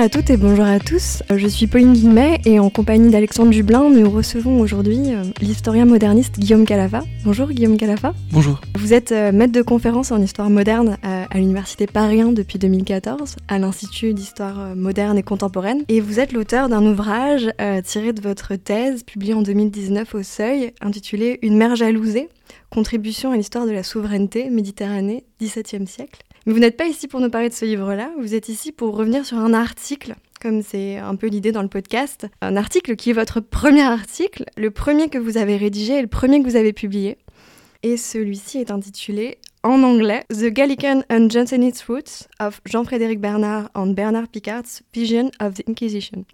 à 0.00 0.08
toutes 0.08 0.30
et 0.30 0.38
bonjour 0.38 0.64
à 0.64 0.80
tous. 0.80 1.22
Euh, 1.30 1.36
je 1.36 1.46
suis 1.46 1.66
Pauline 1.66 1.92
Guillemet 1.92 2.40
et 2.46 2.58
en 2.58 2.70
compagnie 2.70 3.10
d'Alexandre 3.10 3.50
Dublin, 3.50 3.90
nous 3.90 4.08
recevons 4.08 4.58
aujourd'hui 4.58 5.12
euh, 5.12 5.24
l'historien 5.42 5.84
moderniste 5.84 6.38
Guillaume 6.38 6.64
Calafa. 6.64 7.02
Bonjour 7.22 7.48
Guillaume 7.48 7.76
Calafa. 7.76 8.14
Bonjour. 8.32 8.62
Vous 8.78 8.94
êtes 8.94 9.12
euh, 9.12 9.30
maître 9.30 9.52
de 9.52 9.60
conférence 9.60 10.10
en 10.10 10.22
histoire 10.22 10.48
moderne 10.48 10.96
à 11.02 11.36
l'Université 11.36 11.86
Paris 11.86 12.22
1 12.22 12.32
depuis 12.32 12.58
2014, 12.58 13.36
à 13.48 13.58
l'Institut 13.58 14.14
d'histoire 14.14 14.74
moderne 14.74 15.18
et 15.18 15.22
contemporaine. 15.22 15.84
Et 15.88 16.00
vous 16.00 16.18
êtes 16.18 16.32
l'auteur 16.32 16.70
d'un 16.70 16.86
ouvrage 16.86 17.50
tiré 17.84 18.14
de 18.14 18.22
votre 18.22 18.56
thèse 18.56 19.02
publié 19.02 19.34
en 19.34 19.42
2019 19.42 20.14
au 20.14 20.22
Seuil, 20.22 20.72
intitulé 20.80 21.38
Une 21.42 21.58
mer 21.58 21.76
jalousée, 21.76 22.30
contribution 22.70 23.32
à 23.32 23.36
l'histoire 23.36 23.66
de 23.66 23.72
la 23.72 23.82
souveraineté 23.82 24.48
Méditerranée, 24.48 25.24
17e 25.42 25.86
siècle. 25.86 26.22
Mais 26.46 26.52
vous 26.52 26.58
n'êtes 26.58 26.76
pas 26.76 26.86
ici 26.86 27.08
pour 27.08 27.20
nous 27.20 27.30
parler 27.30 27.48
de 27.48 27.54
ce 27.54 27.64
livre-là, 27.64 28.10
vous 28.18 28.34
êtes 28.34 28.48
ici 28.48 28.72
pour 28.72 28.96
revenir 28.96 29.26
sur 29.26 29.38
un 29.38 29.52
article, 29.52 30.14
comme 30.40 30.62
c'est 30.62 30.96
un 30.96 31.14
peu 31.16 31.26
l'idée 31.26 31.52
dans 31.52 31.62
le 31.62 31.68
podcast. 31.68 32.26
Un 32.40 32.56
article 32.56 32.96
qui 32.96 33.10
est 33.10 33.14
votre 33.14 33.40
premier 33.40 33.82
article, 33.82 34.44
le 34.56 34.70
premier 34.70 35.08
que 35.08 35.18
vous 35.18 35.36
avez 35.36 35.56
rédigé 35.56 35.98
et 35.98 36.02
le 36.02 36.08
premier 36.08 36.42
que 36.42 36.48
vous 36.48 36.56
avez 36.56 36.72
publié. 36.72 37.18
Et 37.82 37.96
celui-ci 37.96 38.58
est 38.58 38.70
intitulé 38.70 39.38
en 39.62 39.82
anglais 39.82 40.24
The 40.30 40.46
Gallican 40.46 41.02
and 41.10 41.28
Jansenist 41.28 41.84
Roots 41.84 42.28
of 42.40 42.60
Jean-Frédéric 42.64 43.20
Bernard 43.20 43.70
and 43.74 43.88
Bernard 43.88 44.28
Picard's 44.28 44.82
Vision 44.94 45.30
of 45.40 45.54
the 45.54 45.68
Inquisition. 45.68 46.24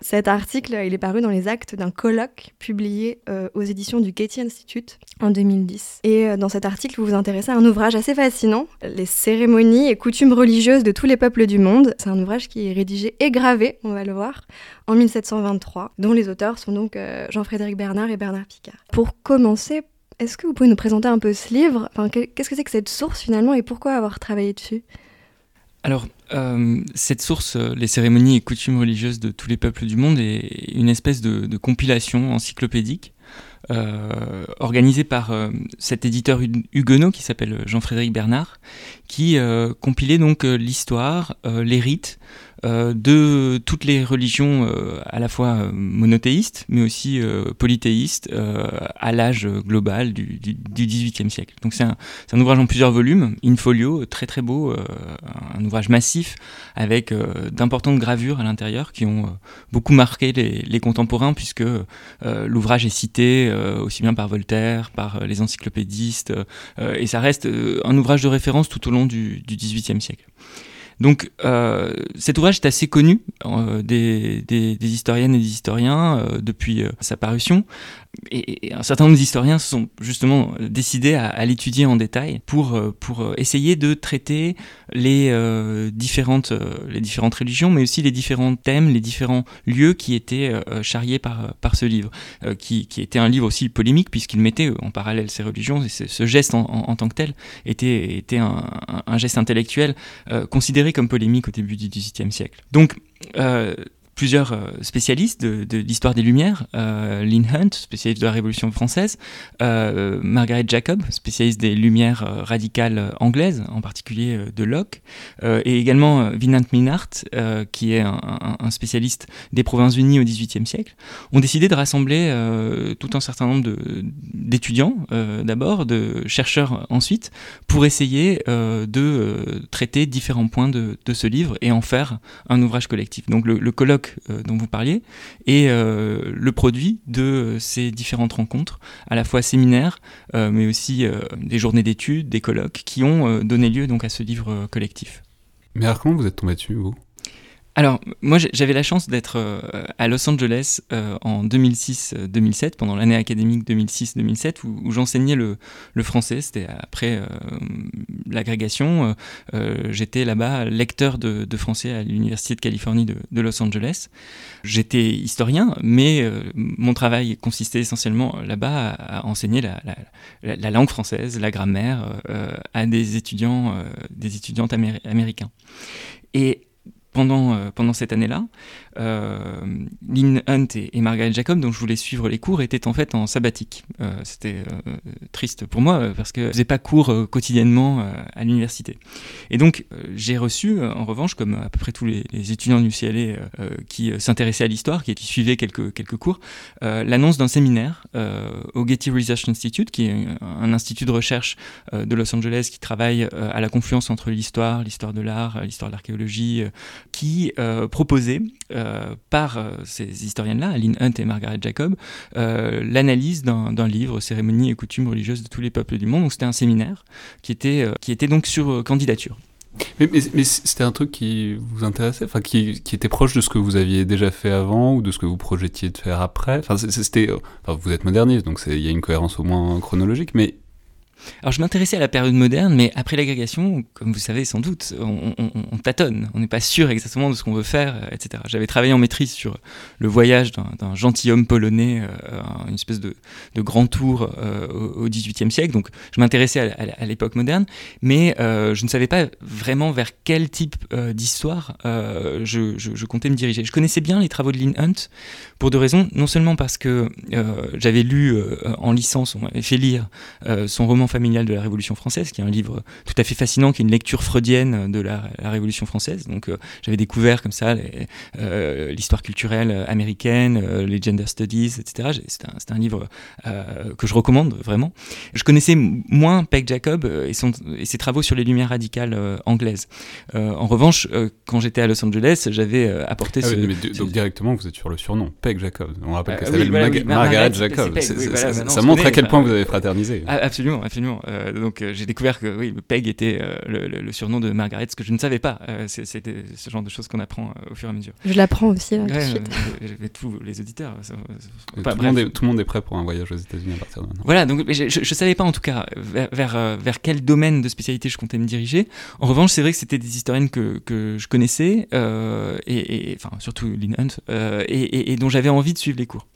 Cet 0.00 0.26
article, 0.26 0.74
il 0.84 0.92
est 0.92 0.98
paru 0.98 1.20
dans 1.20 1.30
les 1.30 1.46
actes 1.48 1.74
d'un 1.74 1.90
colloque 1.90 2.54
publié 2.58 3.20
euh, 3.28 3.48
aux 3.54 3.62
éditions 3.62 4.00
du 4.00 4.12
Getty 4.14 4.40
Institute 4.40 4.98
en 5.20 5.30
2010. 5.30 6.00
Et 6.02 6.28
euh, 6.28 6.36
dans 6.36 6.48
cet 6.48 6.64
article, 6.64 7.00
vous 7.00 7.06
vous 7.06 7.14
intéressez 7.14 7.50
à 7.50 7.56
un 7.56 7.64
ouvrage 7.64 7.94
assez 7.94 8.14
fascinant, 8.14 8.66
les 8.82 9.06
cérémonies 9.06 9.88
et 9.88 9.96
coutumes 9.96 10.32
religieuses 10.32 10.82
de 10.82 10.92
tous 10.92 11.06
les 11.06 11.16
peuples 11.16 11.46
du 11.46 11.58
monde. 11.58 11.94
C'est 11.98 12.10
un 12.10 12.20
ouvrage 12.20 12.48
qui 12.48 12.68
est 12.68 12.72
rédigé 12.72 13.14
et 13.20 13.30
gravé, 13.30 13.78
on 13.84 13.92
va 13.92 14.04
le 14.04 14.12
voir, 14.12 14.46
en 14.88 14.94
1723, 14.94 15.92
dont 15.98 16.12
les 16.12 16.28
auteurs 16.28 16.58
sont 16.58 16.72
donc 16.72 16.96
euh, 16.96 17.26
Jean-Frédéric 17.30 17.76
Bernard 17.76 18.10
et 18.10 18.16
Bernard 18.16 18.46
Picard. 18.46 18.84
Pour 18.92 19.10
commencer, 19.22 19.82
est-ce 20.22 20.36
que 20.36 20.46
vous 20.46 20.54
pouvez 20.54 20.68
nous 20.68 20.76
présenter 20.76 21.08
un 21.08 21.18
peu 21.18 21.32
ce 21.32 21.52
livre? 21.52 21.90
Qu'est-ce 22.12 22.48
que 22.48 22.56
c'est 22.56 22.64
que 22.64 22.70
cette 22.70 22.88
source 22.88 23.20
finalement 23.20 23.54
et 23.54 23.62
pourquoi 23.62 23.94
avoir 23.94 24.18
travaillé 24.18 24.52
dessus? 24.52 24.82
Alors, 25.82 26.06
euh, 26.32 26.80
cette 26.94 27.20
source, 27.20 27.56
euh, 27.56 27.74
les 27.74 27.88
cérémonies 27.88 28.36
et 28.36 28.40
coutumes 28.40 28.78
religieuses 28.78 29.18
de 29.18 29.30
tous 29.30 29.48
les 29.48 29.56
peuples 29.56 29.84
du 29.84 29.96
monde, 29.96 30.18
est 30.18 30.72
une 30.72 30.88
espèce 30.88 31.20
de, 31.20 31.56
compilation 31.56 32.32
encyclopédique 32.32 33.14
euh, 33.70 34.44
organisée 34.60 35.04
par 35.04 35.32
cet 35.78 36.04
éditeur 36.04 36.40
huguenot 36.72 37.10
qui 37.10 37.22
s'appelle 37.22 37.62
Jean-Frédéric 37.66 38.12
Bernard, 38.12 38.60
qui 39.08 39.38
compilait 39.80 40.18
donc 40.18 40.44
l'histoire, 40.44 41.36
les 41.44 41.78
rites, 41.78 42.18
de 42.62 43.58
toutes 43.58 43.84
les 43.84 44.04
religions 44.04 44.66
euh, 44.66 45.00
à 45.06 45.18
la 45.18 45.28
fois 45.28 45.48
euh, 45.48 45.70
monothéistes, 45.72 46.64
mais 46.68 46.82
aussi 46.82 47.20
polythéistes, 47.58 48.30
à 48.96 49.12
l'âge 49.12 49.46
global 49.46 50.12
du, 50.12 50.38
du, 50.38 50.86
XVIIIe 50.86 51.30
siècle. 51.30 51.54
Donc 51.62 51.74
c'est 51.74 51.84
un, 51.84 51.96
un, 52.32 52.40
ouvrage 52.40 52.58
en 52.58 52.66
plusieurs 52.66 52.92
volumes, 52.92 53.36
in 53.44 53.56
folio, 53.56 54.04
très 54.06 54.26
très 54.26 54.42
beau, 54.42 54.74
un 55.54 55.64
ouvrage 55.64 55.88
massif 55.88 56.36
avec 56.74 57.12
d'importantes 57.52 57.98
gravures 57.98 58.40
à 58.40 58.44
l'intérieur 58.44 58.92
qui 58.92 59.06
ont 59.06 59.36
beaucoup 59.72 59.92
marqué 59.92 60.32
les, 60.32 60.62
les 60.62 60.80
contemporains, 60.80 61.34
puisque 61.34 61.64
l'ouvrage 62.24 62.86
est 62.86 62.90
cité 62.90 63.52
aussi 63.80 64.02
bien 64.02 64.14
par 64.14 64.28
Voltaire, 64.28 64.90
par 64.90 65.24
les 65.26 65.40
encyclopédistes, 65.40 66.32
et 66.78 67.06
ça 67.06 67.20
reste 67.20 67.48
un 67.84 67.96
ouvrage 67.96 68.22
de 68.22 68.28
référence 68.28 68.68
tout 68.68 68.86
au 68.88 68.90
long 68.90 69.06
du 69.06 69.42
XVIIIe 69.46 70.00
siècle. 70.00 70.24
Donc 71.02 71.32
euh, 71.44 71.92
cet 72.14 72.38
ouvrage 72.38 72.58
est 72.58 72.66
assez 72.66 72.86
connu 72.86 73.22
euh, 73.44 73.82
des, 73.82 74.44
historiennes 74.80 75.34
et 75.34 75.38
des 75.38 75.44
historiens 75.44 76.18
euh, 76.18 76.38
depuis 76.40 76.84
sa 77.00 77.16
parution 77.16 77.64
et, 78.30 78.72
un 78.74 78.82
certain 78.82 79.04
nombre 79.04 79.16
d'historiens 79.16 79.58
se 79.58 79.68
sont 79.68 79.88
justement 80.00 80.54
décidés 80.60 81.14
à, 81.14 81.44
l'étudier 81.44 81.86
en 81.86 81.96
détail 81.96 82.40
pour, 82.46 82.74
euh, 82.74 82.94
pour 82.98 83.22
euh, 83.22 83.34
essayer 83.36 83.76
de 83.76 83.94
traiter 83.94 84.56
les, 84.92 85.28
euh, 85.30 85.90
différentes, 85.92 86.52
les 86.88 87.00
différentes 87.00 87.34
religions, 87.34 87.70
mais 87.70 87.82
aussi 87.82 88.02
les 88.02 88.10
différents 88.10 88.54
thèmes, 88.56 88.90
les 88.90 89.00
différents 89.00 89.44
lieux 89.66 89.94
qui 89.94 90.14
étaient 90.14 90.52
charriés 90.82 91.18
par, 91.18 91.54
par 91.60 91.76
ce 91.76 91.86
livre, 91.86 92.10
qui, 92.58 92.86
qui, 92.86 93.00
était 93.00 93.18
un 93.18 93.28
livre 93.28 93.46
aussi 93.46 93.68
polémique 93.68 94.10
puisqu'il 94.10 94.40
mettait 94.40 94.70
en 94.80 94.90
parallèle 94.90 95.30
ces 95.30 95.42
religions, 95.42 95.82
et 95.82 95.88
ce 95.88 96.26
geste 96.26 96.54
en, 96.54 96.96
tant 96.96 97.08
que 97.08 97.14
tel 97.14 97.34
était, 97.64 98.16
était 98.16 98.38
un, 98.38 98.70
un 99.06 99.18
geste 99.18 99.38
intellectuel 99.38 99.94
considéré 100.50 100.92
comme 100.92 101.08
polémique 101.08 101.48
au 101.48 101.50
début 101.50 101.76
du 101.76 101.88
XVIIIe 101.88 102.32
siècle. 102.32 102.62
Donc, 102.72 102.96
plusieurs 104.22 104.52
euh, 104.52 104.70
spécialistes 104.82 105.40
de, 105.40 105.78
l'histoire 105.78 106.14
des 106.14 106.22
Lumières, 106.22 106.68
euh, 106.76 107.24
Lynn 107.24 107.44
Hunt, 107.52 107.72
spécialiste 107.72 108.20
de 108.20 108.26
la 108.28 108.30
Révolution 108.30 108.70
française, 108.70 109.18
euh, 109.60 110.20
Margaret 110.22 110.64
Jacob, 110.68 111.02
spécialiste 111.10 111.60
des 111.60 111.74
Lumières 111.74 112.20
radicales 112.44 113.16
anglaises, 113.18 113.64
en 113.66 113.80
particulier 113.80 114.38
de 114.54 114.62
Locke, 114.62 115.02
et 115.42 115.78
également 115.80 116.30
Vinant 116.30 116.60
Minart, 116.72 117.08
qui 117.72 117.94
est 117.94 118.00
un, 118.00 118.70
spécialiste 118.70 119.26
des 119.52 119.64
Provinces-Unies 119.64 120.20
au 120.20 120.24
XVIIIe 120.24 120.66
siècle, 120.66 120.94
ont 121.32 121.40
décidé 121.40 121.66
de 121.66 121.74
rassembler 121.74 122.32
tout 123.00 123.10
un 123.14 123.20
certain 123.20 123.46
nombre 123.46 123.74
d'étudiants 124.32 124.94
d'abord, 125.42 125.84
de 125.84 126.22
chercheurs 126.26 126.86
ensuite, 126.90 127.32
pour 127.66 127.84
essayer 127.86 128.42
de 128.46 129.62
traiter 129.70 130.06
différents 130.06 130.48
points 130.48 130.68
de, 130.68 130.96
ce 131.12 131.26
livre 131.26 131.58
et 131.60 131.72
en 131.72 131.80
faire 131.80 132.18
un 132.48 132.62
ouvrage 132.62 132.86
collectif. 132.86 133.26
Donc 133.26 133.46
le 133.46 133.72
colloque 133.72 134.11
euh, 134.30 134.42
dont 134.42 134.56
vous 134.56 134.66
parliez 134.66 135.02
et 135.46 135.68
euh, 135.68 136.32
le 136.34 136.52
produit 136.52 137.00
de 137.06 137.56
ces 137.58 137.90
différentes 137.90 138.32
rencontres, 138.34 138.80
à 139.08 139.14
la 139.14 139.24
fois 139.24 139.42
séminaires, 139.42 139.98
euh, 140.34 140.50
mais 140.50 140.66
aussi 140.66 141.06
des 141.36 141.58
journées 141.58 141.82
d'études, 141.82 142.28
des 142.28 142.40
colloques, 142.40 142.82
qui 142.84 143.02
ont 143.04 143.42
donné 143.42 143.68
lieu 143.68 143.86
donc 143.86 144.04
à 144.04 144.08
ce 144.08 144.22
livre 144.22 144.66
collectif. 144.70 145.22
Mais 145.74 145.86
alors 145.86 146.00
comment 146.00 146.16
vous 146.16 146.26
êtes 146.26 146.36
tombé 146.36 146.54
dessus, 146.54 146.74
vous? 146.74 146.94
Alors, 147.74 148.00
moi, 148.20 148.36
j'avais 148.52 148.74
la 148.74 148.82
chance 148.82 149.08
d'être 149.08 149.36
euh, 149.36 149.60
à 149.96 150.06
Los 150.06 150.28
Angeles 150.28 150.80
euh, 150.92 151.16
en 151.22 151.42
2006-2007, 151.42 152.76
pendant 152.76 152.96
l'année 152.96 153.16
académique 153.16 153.66
2006-2007, 153.66 154.56
où, 154.64 154.92
j'enseignais 154.92 155.34
le, 155.34 155.56
français. 156.02 156.42
C'était 156.42 156.66
après 156.66 157.16
euh, 157.16 157.26
l'agrégation. 158.26 159.14
J'étais 159.88 160.24
là-bas 160.24 160.66
lecteur 160.66 161.16
de, 161.16 161.56
français 161.56 161.92
à 161.92 162.02
l'Université 162.02 162.54
de 162.54 162.60
Californie 162.60 163.06
de, 163.06 163.40
Los 163.40 163.62
Angeles. 163.62 164.08
J'étais 164.64 165.10
historien, 165.10 165.74
mais 165.82 166.28
mon 166.54 166.92
travail 166.94 167.36
consistait 167.36 167.80
essentiellement 167.80 168.36
là-bas 168.44 168.90
à, 168.90 169.26
enseigner 169.26 169.60
la, 169.60 169.80
la, 170.42 170.70
langue 170.70 170.88
française, 170.88 171.38
la 171.40 171.50
grammaire, 171.50 172.20
à 172.74 172.86
des 172.86 173.16
étudiants, 173.16 173.74
des 174.10 174.36
étudiantes 174.36 174.72
américains. 174.72 175.50
Et 176.34 176.62
pendant, 177.12 177.54
euh, 177.54 177.70
pendant 177.74 177.92
cette 177.92 178.12
année-là, 178.12 178.46
euh, 178.98 179.60
Lynn 180.08 180.42
Hunt 180.46 180.66
et, 180.74 181.00
Margaret 181.00 181.32
Jacob, 181.32 181.60
dont 181.60 181.72
je 181.72 181.78
voulais 181.78 181.96
suivre 181.96 182.28
les 182.28 182.38
cours, 182.38 182.62
étaient 182.62 182.86
en 182.86 182.92
fait 182.92 183.14
en 183.14 183.26
sabbatique. 183.26 183.84
Euh, 184.00 184.12
c'était 184.24 184.62
triste 185.32 185.66
pour 185.66 185.80
moi 185.80 186.12
parce 186.16 186.32
que 186.32 186.46
je 186.46 186.48
faisais 186.48 186.64
pas 186.64 186.78
cours 186.78 187.12
quotidiennement 187.30 188.04
à 188.34 188.44
l'université. 188.44 188.98
Et 189.50 189.58
donc 189.58 189.84
j'ai 190.14 190.38
reçu, 190.38 190.82
en 190.82 191.04
revanche, 191.04 191.34
comme 191.34 191.54
à 191.54 191.68
peu 191.68 191.78
près 191.78 191.92
tous 191.92 192.06
les, 192.06 192.22
étudiants 192.52 192.80
du 192.80 192.90
CLA 192.90 193.38
qui 193.88 194.12
s'intéressaient 194.18 194.64
à 194.64 194.68
l'histoire, 194.68 195.02
qui, 195.04 195.14
suivaient 195.24 195.56
quelques, 195.56 195.92
quelques 195.92 196.16
cours, 196.16 196.40
l'annonce 196.80 197.38
d'un 197.38 197.48
séminaire 197.48 198.06
au 198.74 198.86
Getty 198.86 199.10
Research 199.10 199.48
Institute, 199.48 199.90
qui 199.90 200.06
est 200.06 200.26
un 200.40 200.72
institut 200.72 201.04
de 201.04 201.12
recherche 201.12 201.56
de 201.92 202.14
Los 202.14 202.34
Angeles 202.34 202.68
qui 202.70 202.78
travaille 202.78 203.24
à 203.32 203.60
la 203.60 203.68
confluence 203.68 204.10
entre 204.10 204.30
l'histoire, 204.30 204.82
l'histoire 204.82 205.12
de 205.12 205.20
l'art, 205.20 205.62
l'histoire 205.64 205.90
de 205.90 205.94
l'archéologie, 205.94 206.64
qui 207.10 207.52
euh, 207.58 207.88
proposait 207.88 208.40
euh, 208.72 209.14
par 209.30 209.58
euh, 209.58 209.72
ces 209.84 210.24
historiennes-là, 210.24 210.78
Lynn 210.78 210.96
Hunt 211.00 211.12
et 211.18 211.24
Margaret 211.24 211.58
Jacob, 211.60 211.96
l'analyse 212.34 213.42
d'un 213.42 213.88
livre, 213.88 214.20
Cérémonies 214.20 214.70
et 214.70 214.74
coutumes 214.74 215.08
religieuses 215.08 215.42
de 215.42 215.48
tous 215.48 215.60
les 215.60 215.70
peuples 215.70 215.98
du 215.98 216.06
monde. 216.06 216.22
Donc 216.22 216.32
c'était 216.32 216.46
un 216.46 216.52
séminaire 216.52 217.04
qui 217.42 217.52
était, 217.52 217.86
qui 218.00 218.12
était 218.12 218.28
donc 218.28 218.46
sur 218.46 218.84
candidature. 218.84 219.38
Mais, 219.98 220.20
c'était 220.20 220.84
un 220.84 220.92
truc 220.92 221.10
qui 221.10 221.54
vous 221.54 221.84
intéressait, 221.84 222.26
enfin 222.26 222.42
qui, 222.42 222.82
qui, 222.82 222.94
était 222.94 223.08
proche 223.08 223.34
de 223.34 223.40
ce 223.40 223.48
que 223.48 223.58
vous 223.58 223.76
aviez 223.76 224.04
déjà 224.04 224.30
fait 224.30 224.50
avant 224.50 224.94
ou 224.94 225.00
de 225.02 225.10
ce 225.10 225.18
que 225.18 225.24
vous 225.24 225.38
projetiez 225.38 225.88
de 225.88 225.96
faire 225.96 226.20
après? 226.20 226.58
Enfin, 226.58 226.76
c'était, 226.76 227.28
vous 227.66 227.90
êtes 227.90 228.04
moderniste, 228.04 228.44
donc 228.44 228.60
il 228.66 228.80
y 228.80 228.88
a 228.88 228.90
une 228.90 229.00
cohérence 229.00 229.38
au 229.38 229.44
moins 229.44 229.80
chronologique, 229.80 230.34
mais 230.34 230.56
Alors 231.42 231.52
je 231.52 231.60
m'intéressais 231.60 231.96
à 231.96 232.00
la 232.00 232.08
période 232.08 232.34
moderne, 232.34 232.74
mais 232.74 232.92
après 232.94 233.16
l'agrégation, 233.16 233.84
comme 233.94 234.12
vous 234.12 234.18
savez 234.18 234.44
sans 234.44 234.60
doute, 234.60 234.94
on, 235.00 235.78
tâtonne, 235.78 236.30
on 236.34 236.40
n'est 236.40 236.46
pas 236.46 236.60
sûr 236.60 236.90
exactement 236.90 237.30
de 237.30 237.34
ce 237.34 237.42
qu'on 237.42 237.52
veut 237.52 237.62
faire, 237.62 237.96
euh, 237.96 238.08
etc. 238.12 238.42
J'avais 238.46 238.66
travaillé 238.66 238.92
en 238.92 238.98
maîtrise 238.98 239.32
sur 239.32 239.58
le 239.98 240.08
voyage 240.08 240.52
d'un 240.52 240.94
gentilhomme 240.94 241.46
polonais, 241.46 242.02
euh, 242.02 242.40
une 242.68 242.74
espèce 242.74 243.00
de, 243.00 243.14
grand 243.56 243.86
tour 243.86 244.32
euh, 244.38 244.66
au 244.68 245.08
XVIIIe 245.08 245.50
siècle, 245.50 245.72
donc 245.72 245.88
je 246.14 246.20
m'intéressais 246.20 246.60
à, 246.60 247.06
l'époque 247.06 247.34
moderne, 247.34 247.66
mais 248.00 248.34
je 248.38 248.84
ne 248.84 248.88
savais 248.88 249.06
pas 249.06 249.26
vraiment 249.40 249.90
vers 249.90 250.10
quel 250.24 250.50
type 250.50 250.76
d'histoire 251.12 251.76
je, 251.84 253.04
comptais 253.06 253.30
me 253.30 253.34
diriger. 253.34 253.64
Je 253.64 253.72
connaissais 253.72 254.00
bien 254.00 254.20
les 254.20 254.28
travaux 254.28 254.52
de 254.52 254.58
Lynn 254.58 254.74
Hunt 254.78 255.08
pour 255.58 255.70
deux 255.70 255.78
raisons, 255.78 256.08
non 256.12 256.26
seulement 256.26 256.56
parce 256.56 256.78
que 256.78 257.08
j'avais 257.74 258.02
lu 258.02 258.36
en 258.78 258.92
licence, 258.92 259.34
on 259.34 259.40
m'avait 259.40 259.62
fait 259.62 259.76
lire 259.76 260.08
son 260.66 260.86
roman 260.86 261.06
familial 261.12 261.44
de 261.44 261.54
la 261.54 261.60
Révolution 261.60 261.94
française, 261.94 262.32
qui 262.32 262.40
est 262.40 262.44
un 262.44 262.50
livre 262.50 262.82
tout 263.04 263.14
à 263.16 263.24
fait 263.24 263.34
fascinant, 263.34 263.72
qui 263.72 263.82
est 263.82 263.84
une 263.84 263.90
lecture 263.90 264.22
freudienne 264.22 264.90
de 264.90 265.00
la, 265.00 265.30
Révolution 265.44 265.84
française. 265.84 266.26
Donc 266.26 266.48
euh, 266.48 266.56
j'avais 266.82 266.96
découvert 266.96 267.42
comme 267.42 267.52
ça 267.52 267.76
euh, 268.38 268.92
l'histoire 268.92 269.22
culturelle 269.22 269.84
américaine, 269.86 270.58
euh, 270.62 270.86
les 270.86 271.00
gender 271.00 271.26
studies, 271.26 271.74
etc. 271.78 272.20
C'est 272.26 272.46
un, 272.46 272.74
un, 272.74 272.78
livre 272.78 273.06
que 273.98 274.06
je 274.06 274.14
recommande 274.14 274.54
vraiment. 274.54 274.92
Je 275.34 275.44
connaissais 275.44 275.74
moins 275.76 276.44
Peg 276.44 276.66
Jacob 276.66 277.04
et, 277.04 277.34
son, 277.34 277.52
et, 277.76 277.84
ses 277.84 277.98
travaux 277.98 278.22
sur 278.22 278.34
les 278.34 278.44
lumières 278.44 278.70
radicales 278.70 279.14
anglaises. 279.44 279.88
en 280.34 280.66
revanche, 280.66 281.06
quand 281.44 281.60
j'étais 281.60 281.82
à 281.82 281.86
Los 281.86 282.02
Angeles, 282.04 282.48
j'avais 282.50 282.88
apporté 283.04 283.40
ah 283.44 283.48
ce, 283.48 283.98
Donc 283.98 284.10
directement, 284.10 284.54
vous 284.54 284.66
êtes 284.66 284.74
sur 284.74 284.88
le 284.88 284.96
surnom, 284.96 285.32
Peg 285.42 285.58
Jacob. 285.58 285.92
On 286.04 286.14
rappelle 286.14 286.38
que 286.38 286.46
ça 286.46 286.52
s'appelle 286.52 287.04
Margaret 287.04 287.52
Jacob. 287.52 287.98
ça, 288.00 288.82
montre 288.82 289.04
à 289.04 289.10
quel 289.10 289.28
point 289.28 289.42
vous 289.42 289.50
avez 289.50 289.66
fraternisé. 289.66 290.24
Ah, 290.26 290.38
absolument, 290.42 290.82
absolument. 291.02 291.60
donc 291.60 291.84
j'ai 291.92 292.06
découvert 292.06 292.38
que 292.38 292.56
oui, 292.56 292.74
Peg 292.86 293.06
était 293.08 293.40
le, 293.66 294.12
surnom 294.12 294.40
de 294.40 294.50
Margaret, 294.50 294.86
ce 294.90 294.96
que 294.96 295.04
je 295.04 295.12
ne 295.12 295.18
savais 295.18 295.38
pas. 295.38 295.60
C'était 295.86 296.44
ce 296.56 296.70
genre 296.70 296.82
de 296.82 296.90
choses 296.90 297.08
qu'on 297.08 297.20
apprend 297.20 297.52
au 297.70 297.74
fur 297.74 297.88
et 297.88 297.90
à 297.90 297.94
mesure. 297.94 298.12
Je 298.24 298.34
l'apprends 298.34 298.68
aussi 298.68 298.96
là, 298.96 299.06
tout 299.06 300.22
tous 300.22 300.38
les 300.44 300.60
auditeurs. 300.60 300.96
tout, 301.02 301.82
le 301.82 302.02
monde 302.02 302.18
est, 302.18 302.30
tout, 302.30 302.44
le 302.44 302.48
monde 302.48 302.60
est, 302.60 302.64
prêt 302.64 302.80
pour 302.80 302.96
un 302.96 303.02
voyage 303.02 303.30
aux 303.32 303.36
États-Unis 303.36 303.74
à 303.74 303.78
partir 303.78 304.02
de 304.02 304.08
maintenant. 304.08 304.22
Voilà, 304.24 304.46
donc 304.46 304.70
je 304.70 304.84
ne 304.84 305.04
savais 305.04 305.34
pas 305.34 305.44
en 305.44 305.52
tout 305.52 305.60
cas 305.60 305.86
vers, 305.96 306.28
vers, 306.32 306.76
vers, 306.76 307.00
quel 307.00 307.24
domaine 307.24 307.60
de 307.60 307.68
spécialité 307.68 308.08
je 308.08 308.18
comptais 308.18 308.38
me 308.38 308.46
diriger. 308.46 308.88
En 309.20 309.26
revanche, 309.26 309.50
c'est 309.50 309.62
vrai 309.62 309.72
que 309.72 309.78
c'était 309.78 309.98
des 309.98 310.16
historiennes 310.16 310.50
que, 310.50 310.78
que 310.78 311.16
je 311.18 311.28
connaissais, 311.28 311.88
et, 312.66 313.16
enfin 313.16 313.36
surtout 313.38 313.68
Lynn 313.68 313.94
Hunt, 313.98 314.20
et, 314.68 315.12
et 315.12 315.16
dont 315.16 315.28
j'avais 315.28 315.48
envie 315.48 315.72
de 315.72 315.78
suivre 315.78 315.98
les 315.98 316.06
cours. 316.06 316.26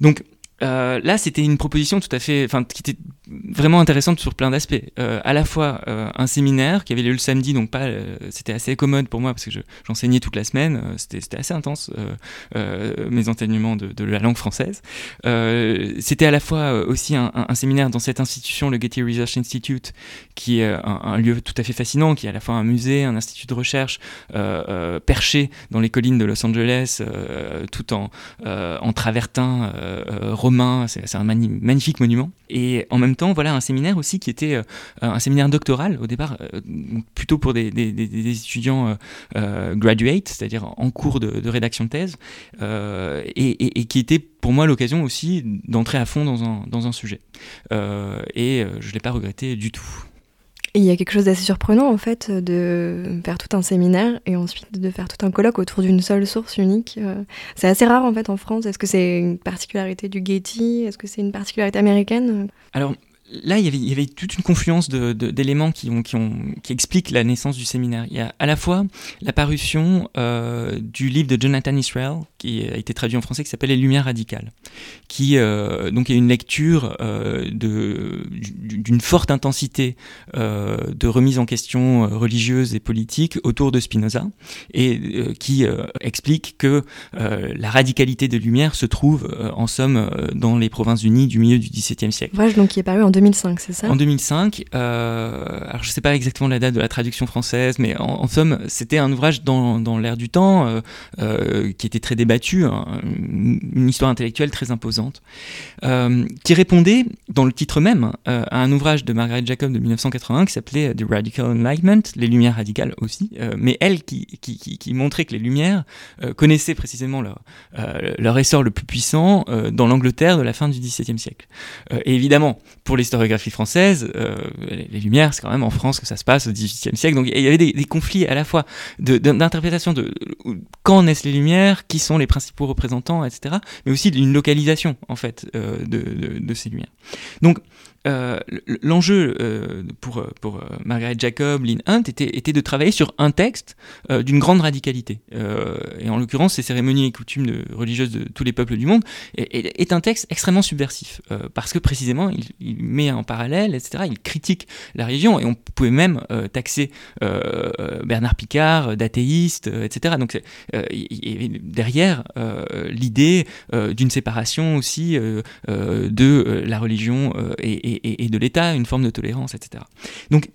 Donc 0.00 0.22
euh, 0.62 1.00
là, 1.02 1.18
c'était 1.18 1.42
une 1.42 1.58
proposition 1.58 2.00
tout 2.00 2.08
à 2.12 2.18
fait, 2.18 2.44
enfin, 2.44 2.64
qui 2.64 2.80
était 2.80 2.98
vraiment 3.28 3.80
intéressante 3.80 4.20
sur 4.20 4.34
plein 4.34 4.50
d'aspects. 4.50 4.74
Euh, 4.98 5.20
à 5.24 5.32
la 5.32 5.44
fois 5.44 5.80
euh, 5.88 6.10
un 6.14 6.26
séminaire 6.26 6.84
qui 6.84 6.92
avait 6.92 7.02
lieu 7.02 7.12
le 7.12 7.18
samedi, 7.18 7.52
donc 7.52 7.70
pas, 7.70 7.88
c'était 8.30 8.52
assez 8.52 8.76
commode 8.76 9.08
pour 9.08 9.20
moi 9.20 9.34
parce 9.34 9.44
que 9.44 9.50
j'enseignais 9.86 10.20
toute 10.20 10.36
la 10.36 10.44
semaine. 10.44 10.80
c'était 10.96 11.36
assez 11.36 11.54
intense 11.54 11.90
mes 12.54 13.28
enseignements 13.28 13.76
de, 13.76 14.04
la 14.04 14.18
langue 14.18 14.36
française. 14.36 14.82
c'était 16.00 16.26
à 16.26 16.30
la 16.30 16.40
fois 16.40 16.72
aussi 16.86 17.16
un, 17.16 17.32
séminaire 17.54 17.90
dans 17.90 17.98
cette 17.98 18.20
institution, 18.20 18.70
le 18.70 18.78
Getty 18.80 19.02
Research 19.02 19.36
Institute, 19.36 19.92
qui 20.34 20.60
est 20.60 20.76
un, 20.84 21.16
lieu 21.18 21.40
tout 21.40 21.54
à 21.56 21.62
fait 21.62 21.72
fascinant, 21.72 22.14
qui 22.14 22.26
est 22.26 22.30
à 22.30 22.32
la 22.32 22.40
fois 22.40 22.54
un 22.54 22.64
musée, 22.64 23.04
un 23.04 23.16
institut 23.16 23.46
de 23.46 23.54
recherche 23.54 23.98
perché 25.06 25.50
dans 25.70 25.80
les 25.80 25.90
collines 25.90 26.18
de 26.18 26.24
Los 26.24 26.44
Angeles, 26.46 27.02
tout 27.72 27.92
en 27.92 28.10
en 28.44 28.92
travertin 28.92 29.72
c'est 30.86 31.14
un 31.14 31.24
magnifique 31.24 32.00
monument. 32.00 32.30
Et 32.48 32.86
en 32.90 32.98
même 32.98 33.16
temps, 33.16 33.32
voilà 33.32 33.54
un 33.54 33.60
séminaire 33.60 33.96
aussi 33.96 34.18
qui 34.18 34.30
était 34.30 34.54
euh, 34.54 34.62
un 35.00 35.18
séminaire 35.18 35.48
doctoral 35.48 35.98
au 36.00 36.06
départ, 36.06 36.36
euh, 36.40 36.60
plutôt 37.14 37.38
pour 37.38 37.52
des, 37.52 37.68
étudiants 37.68 38.96
euh, 39.36 39.74
graduate, 39.74 40.28
c'est-à-dire 40.28 40.72
en 40.76 40.90
cours 40.90 41.20
de, 41.20 41.48
rédaction 41.48 41.84
de 41.84 41.90
thèse, 41.90 42.16
et, 42.60 43.84
qui 43.88 43.98
était 43.98 44.18
pour 44.18 44.52
moi 44.52 44.66
l'occasion 44.66 45.02
aussi 45.02 45.42
d'entrer 45.66 45.98
à 45.98 46.06
fond 46.06 46.24
dans 46.24 46.44
un, 46.44 46.64
dans 46.66 46.86
un 46.86 46.92
sujet. 46.92 47.20
et 47.70 48.64
je 48.80 48.88
ne 48.88 48.92
l'ai 48.92 49.00
pas 49.00 49.10
regretté 49.10 49.56
du 49.56 49.72
tout 49.72 50.04
il 50.78 50.84
y 50.84 50.90
a 50.90 50.96
quelque 50.96 51.12
chose 51.12 51.24
d'assez 51.24 51.42
surprenant 51.42 51.90
en 51.90 51.96
fait 51.96 52.30
de 52.30 53.20
faire 53.24 53.38
tout 53.38 53.56
un 53.56 53.62
séminaire 53.62 54.20
et 54.26 54.36
ensuite 54.36 54.78
de 54.78 54.90
faire 54.90 55.08
tout 55.08 55.24
un 55.24 55.30
colloque 55.30 55.58
autour 55.58 55.82
d'une 55.82 56.00
seule 56.00 56.26
source 56.26 56.58
unique. 56.58 56.98
Euh, 57.00 57.22
c'est 57.54 57.68
assez 57.68 57.86
rare 57.86 58.04
en 58.04 58.12
fait 58.12 58.28
en 58.28 58.36
France. 58.36 58.66
Est-ce 58.66 58.78
que 58.78 58.86
c'est 58.86 59.18
une 59.18 59.38
particularité 59.38 60.08
du 60.08 60.22
Getty? 60.24 60.84
Est-ce 60.86 60.98
que 60.98 61.06
c'est 61.06 61.20
une 61.20 61.32
particularité 61.32 61.78
américaine? 61.78 62.48
Là, 63.30 63.58
il 63.58 63.88
y, 63.88 63.92
avait, 63.92 64.06
toute 64.06 64.36
une 64.36 64.42
confluence 64.42 64.88
d'éléments 64.88 65.72
qui, 65.72 65.90
expliquent 66.70 67.10
la 67.10 67.24
naissance 67.24 67.56
du 67.56 67.64
séminaire. 67.64 68.06
Il 68.10 68.16
y 68.16 68.20
a 68.20 68.34
à 68.38 68.46
la 68.46 68.56
fois 68.56 68.86
la 69.20 69.32
parution 69.32 70.08
euh, 70.16 70.78
du 70.80 71.08
livre 71.08 71.28
de 71.28 71.40
Jonathan 71.40 71.76
Israel, 71.76 72.18
qui 72.38 72.64
a 72.64 72.76
été 72.76 72.94
traduit 72.94 73.16
en 73.16 73.20
français, 73.20 73.44
qui 73.44 73.50
s'appelle 73.50 73.70
Les 73.70 73.76
Lumières 73.76 74.04
radicales, 74.04 74.52
qui 75.08 75.38
euh, 75.38 75.90
donc 75.90 76.10
est 76.10 76.14
une 76.14 76.28
lecture 76.28 76.96
euh, 77.00 77.48
d'une 77.50 79.00
forte 79.00 79.30
intensité 79.30 79.96
de 80.34 81.06
remise 81.06 81.38
en 81.38 81.46
question 81.46 82.08
religieuse 82.08 82.74
et 82.74 82.80
politique 82.80 83.38
autour 83.42 83.72
de 83.72 83.80
Spinoza, 83.80 84.26
et 84.72 85.34
qui 85.38 85.64
explique 86.00 86.56
que 86.58 86.82
la 87.12 87.70
radicalité 87.70 88.28
des 88.28 88.38
Lumières 88.38 88.74
se 88.74 88.86
trouve 88.86 89.28
en 89.54 89.66
somme 89.66 90.10
dans 90.34 90.58
les 90.58 90.68
provinces 90.68 91.02
unies 91.02 91.26
du 91.26 91.38
milieu 91.38 91.58
du 91.58 91.68
XVIIe 91.68 92.12
siècle. 92.12 92.34
Ouvrage 92.34 92.54
donc 92.54 92.68
qui 92.68 92.80
est 92.80 92.84
paru 92.84 93.02
en 93.02 93.10
2005, 93.16 93.60
c'est 93.60 93.72
ça? 93.72 93.90
En 93.90 93.96
2005. 93.96 94.64
Euh, 94.74 95.60
alors 95.68 95.82
je 95.82 95.88
ne 95.88 95.92
sais 95.92 96.02
pas 96.02 96.14
exactement 96.14 96.48
la 96.48 96.58
date 96.58 96.74
de 96.74 96.80
la 96.80 96.88
traduction 96.88 97.26
française, 97.26 97.78
mais 97.78 97.96
en, 97.96 98.26
somme, 98.28 98.58
c'était 98.68 98.98
un 98.98 99.10
ouvrage 99.10 99.42
dans, 99.42 99.80
dans 99.80 99.98
l'air 99.98 100.18
du 100.18 100.28
temps, 100.28 100.66
euh, 100.66 100.80
euh, 101.18 101.72
qui 101.72 101.86
était 101.86 101.98
très 101.98 102.14
débattu, 102.14 102.64
hein, 102.64 103.00
une 103.02 103.88
histoire 103.88 104.10
intellectuelle 104.10 104.50
très 104.50 104.70
imposante, 104.70 105.22
qui 106.44 106.54
répondait, 106.54 107.06
dans 107.28 107.44
le 107.44 107.52
titre 107.52 107.80
même, 107.80 108.12
à 108.26 108.62
un 108.62 108.70
ouvrage 108.72 109.04
de 109.04 109.12
Margaret 109.12 109.42
Jacob 109.44 109.72
de 109.72 109.78
1981 109.78 110.44
qui 110.44 110.52
s'appelait 110.52 110.94
The 110.94 111.04
Radical 111.08 111.46
Enlightenment, 111.46 112.02
les 112.16 112.26
Lumières 112.26 112.56
radicales 112.56 112.94
aussi, 112.98 113.30
mais 113.56 113.78
elle 113.80 114.02
qui, 114.02 114.26
montrait 114.92 115.24
que 115.24 115.32
les 115.32 115.38
Lumières 115.38 115.84
connaissaient 116.36 116.74
précisément 116.74 117.22
leur, 117.22 117.40
leur 118.18 118.38
essor 118.38 118.62
le 118.62 118.70
plus 118.70 118.84
puissant 118.86 119.44
dans 119.72 119.86
l'Angleterre 119.86 120.36
de 120.36 120.42
la 120.42 120.52
fin 120.52 120.68
du 120.68 120.78
XVIIe 120.78 121.18
siècle. 121.18 121.46
et 122.04 122.14
évidemment, 122.14 122.58
pour 122.86 122.96
l'historiographie 122.96 123.50
française, 123.50 124.10
euh, 124.14 124.36
les 124.90 125.00
Lumières, 125.00 125.34
c'est 125.34 125.42
quand 125.42 125.50
même 125.50 125.64
en 125.64 125.70
France 125.70 125.98
que 125.98 126.06
ça 126.06 126.16
se 126.16 126.22
passe 126.22 126.46
au 126.46 126.52
XVIIIe 126.52 126.96
siècle. 126.96 127.16
Donc 127.16 127.26
il 127.26 127.38
y 127.38 127.46
avait 127.46 127.58
des, 127.58 127.84
conflits 127.84 128.26
à 128.26 128.34
la 128.34 128.44
fois 128.44 128.64
d'interprétation 129.00 129.92
de, 129.92 130.14
quand 130.84 131.02
naissent 131.02 131.24
les 131.24 131.32
Lumières, 131.32 131.86
qui 131.88 131.98
sont 131.98 132.16
les 132.16 132.28
principaux 132.28 132.66
représentants, 132.66 133.24
etc., 133.24 133.56
mais 133.84 133.92
aussi 133.92 134.10
d'une 134.12 134.32
localisation 134.32 134.96
en 135.08 135.16
fait 135.16 135.46
euh, 135.56 135.84
de, 135.84 136.38
de, 136.38 136.54
ces 136.54 136.70
Lumières. 136.70 136.92
Donc 137.42 137.58
euh, 138.06 138.38
l'enjeu 138.82 139.36
euh, 139.40 139.82
pour, 140.00 140.18
euh, 140.18 140.30
Margaret 140.84 141.16
Jacob, 141.18 141.64
Lynn 141.64 141.82
Hunt, 141.86 142.02
était, 142.06 142.52
de 142.52 142.60
travailler 142.60 142.90
sur 142.90 143.14
un 143.18 143.30
texte 143.30 143.76
d'une 144.24 144.38
grande 144.38 144.60
radicalité. 144.60 145.20
et 145.32 146.08
en 146.08 146.16
l'occurrence, 146.16 146.54
ces 146.54 146.62
cérémonies 146.62 147.06
et 147.06 147.12
coutumes 147.12 147.64
religieuses 147.72 148.10
de 148.10 148.24
tous 148.24 148.44
les 148.44 148.52
peuples 148.52 148.76
du 148.76 148.86
monde 148.86 149.02
est, 149.36 149.80
est 149.80 149.92
un 149.92 150.00
texte 150.00 150.26
extrêmement 150.30 150.62
subversif, 150.62 151.20
parce 151.54 151.72
que 151.72 151.78
précisément, 151.78 152.30
il, 152.60 152.76
met 152.78 153.10
en 153.10 153.24
parallèle, 153.24 153.74
etc., 153.74 154.04
il 154.08 154.18
critique 154.18 154.68
la 154.94 155.06
religion, 155.06 155.38
et 155.40 155.44
on 155.44 155.54
pouvait 155.54 155.90
même 155.90 156.20
taxer 156.52 156.90
Bernard 158.04 158.36
Picard 158.36 158.96
d'athéiste, 158.96 159.66
etc. 159.66 160.16
Donc 160.18 160.40
il 160.90 161.06
y 161.10 161.34
avait 161.34 161.60
derrière 161.60 162.24
l'idée 162.88 163.46
d'une 163.72 164.10
séparation 164.10 164.76
aussi 164.76 165.18
de 165.68 166.62
la 166.66 166.78
religion 166.78 167.32
et 167.58 167.95
et, 167.95 167.95
de 168.02 168.38
l'État, 168.38 168.74
une 168.74 168.86
forme 168.86 169.04
de 169.04 169.10
tolérance, 169.10 169.54
etc. 169.54 169.84
Donc 170.30 170.48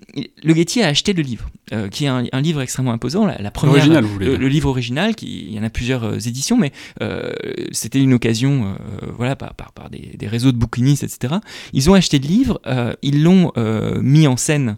le 0.44 0.54
Getty 0.54 0.82
a 0.82 0.88
acheté 0.88 1.14
le 1.14 1.22
livre, 1.22 1.50
euh, 1.74 1.90
qui 1.90 2.06
est 2.06 2.08
un, 2.08 2.42
livre 2.42 2.62
extrêmement 2.62 2.92
imposant. 2.92 3.26
La, 3.26 3.52
première, 3.52 3.86
le, 3.86 4.48
livre 4.48 4.70
original, 4.70 5.16
qui, 5.16 5.48
il 5.48 5.54
y 5.54 5.60
en 5.60 5.64
a 5.64 5.70
plusieurs 5.70 6.04
euh, 6.04 6.20
éditions, 6.20 6.58
mais 6.58 6.72
euh, 7.02 7.32
c'était 7.72 8.00
une 8.00 8.14
occasion, 8.14 8.76
voilà, 9.18 9.36
par, 9.36 9.54
par, 9.54 9.90
des, 9.90 10.16
des, 10.18 10.28
réseaux 10.28 10.52
de 10.52 10.58
bouquinistes, 10.58 11.04
etc. 11.04 11.36
Ils 11.74 11.90
ont 11.90 11.94
acheté 11.94 12.20
le 12.20 12.28
livre, 12.28 12.62
ils 13.02 13.24
l'ont 13.24 13.52
mis 14.02 14.28
en 14.28 14.38
scène 14.38 14.78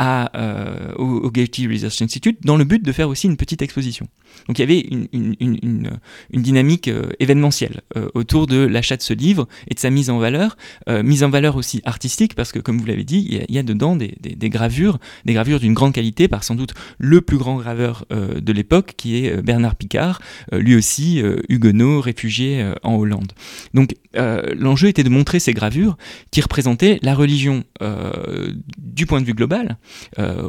euh, 0.00 0.92
au, 0.96 1.30
Getty 1.32 1.68
Research 1.68 2.02
Institute 2.02 2.38
dans 2.44 2.56
le 2.56 2.64
but 2.64 2.84
de 2.84 2.90
faire 2.90 3.08
aussi 3.08 3.28
une 3.28 3.36
petite 3.36 3.62
exposition. 3.62 4.08
Donc 4.48 4.58
il 4.58 4.62
y 4.62 4.64
avait 4.64 4.80
une, 4.80 6.00
dynamique 6.32 6.88
euh, 6.88 7.10
événementielle 7.20 7.82
euh, 7.96 8.08
autour 8.14 8.48
de 8.48 8.56
l'achat 8.56 8.96
de 8.96 9.02
ce 9.02 9.14
livre 9.14 9.46
et 9.68 9.74
de 9.74 9.78
sa 9.78 9.90
mise 9.90 10.10
en 10.10 10.18
valeur, 10.18 10.56
mise 10.88 11.22
en 11.22 11.30
valeur 11.30 11.54
aussi 11.54 11.80
artistique 11.84 12.34
parce 12.34 12.50
que 12.50 12.58
comme 12.58 12.78
vous 12.78 12.86
l'avez 12.86 13.04
dit, 13.04 13.44
il 13.48 13.54
y, 13.54 13.58
a, 13.58 13.62
dedans 13.62 13.94
des, 13.94 14.16
des, 14.20 14.50
gravures, 14.50 14.98
des 15.24 15.32
gravures 15.32 15.60
d'une 15.60 15.74
grande 15.74 15.92
qualité 15.92 16.26
par 16.26 16.42
sans 16.42 16.56
doute 16.56 16.74
le 16.98 17.20
plus 17.20 17.38
grand 17.38 17.56
graveur 17.56 18.04
de 18.10 18.52
l'époque 18.52 18.94
qui 18.96 19.16
est 19.16 19.42
Bernard 19.42 19.76
Picard, 19.76 20.20
lui 20.52 20.74
aussi 20.74 21.22
huguenot, 21.48 22.00
réfugié 22.00 22.72
en 22.82 22.96
Hollande. 22.96 23.32
Donc 23.74 23.94
l'enjeu 24.14 24.88
était 24.88 25.04
de 25.04 25.08
montrer 25.08 25.38
ces 25.38 25.54
gravures 25.54 25.96
qui 26.30 26.40
représentaient 26.40 26.98
la 27.02 27.14
religion 27.14 27.64
du 28.78 29.06
point 29.06 29.20
de 29.20 29.26
vue 29.26 29.34
global, 29.34 29.78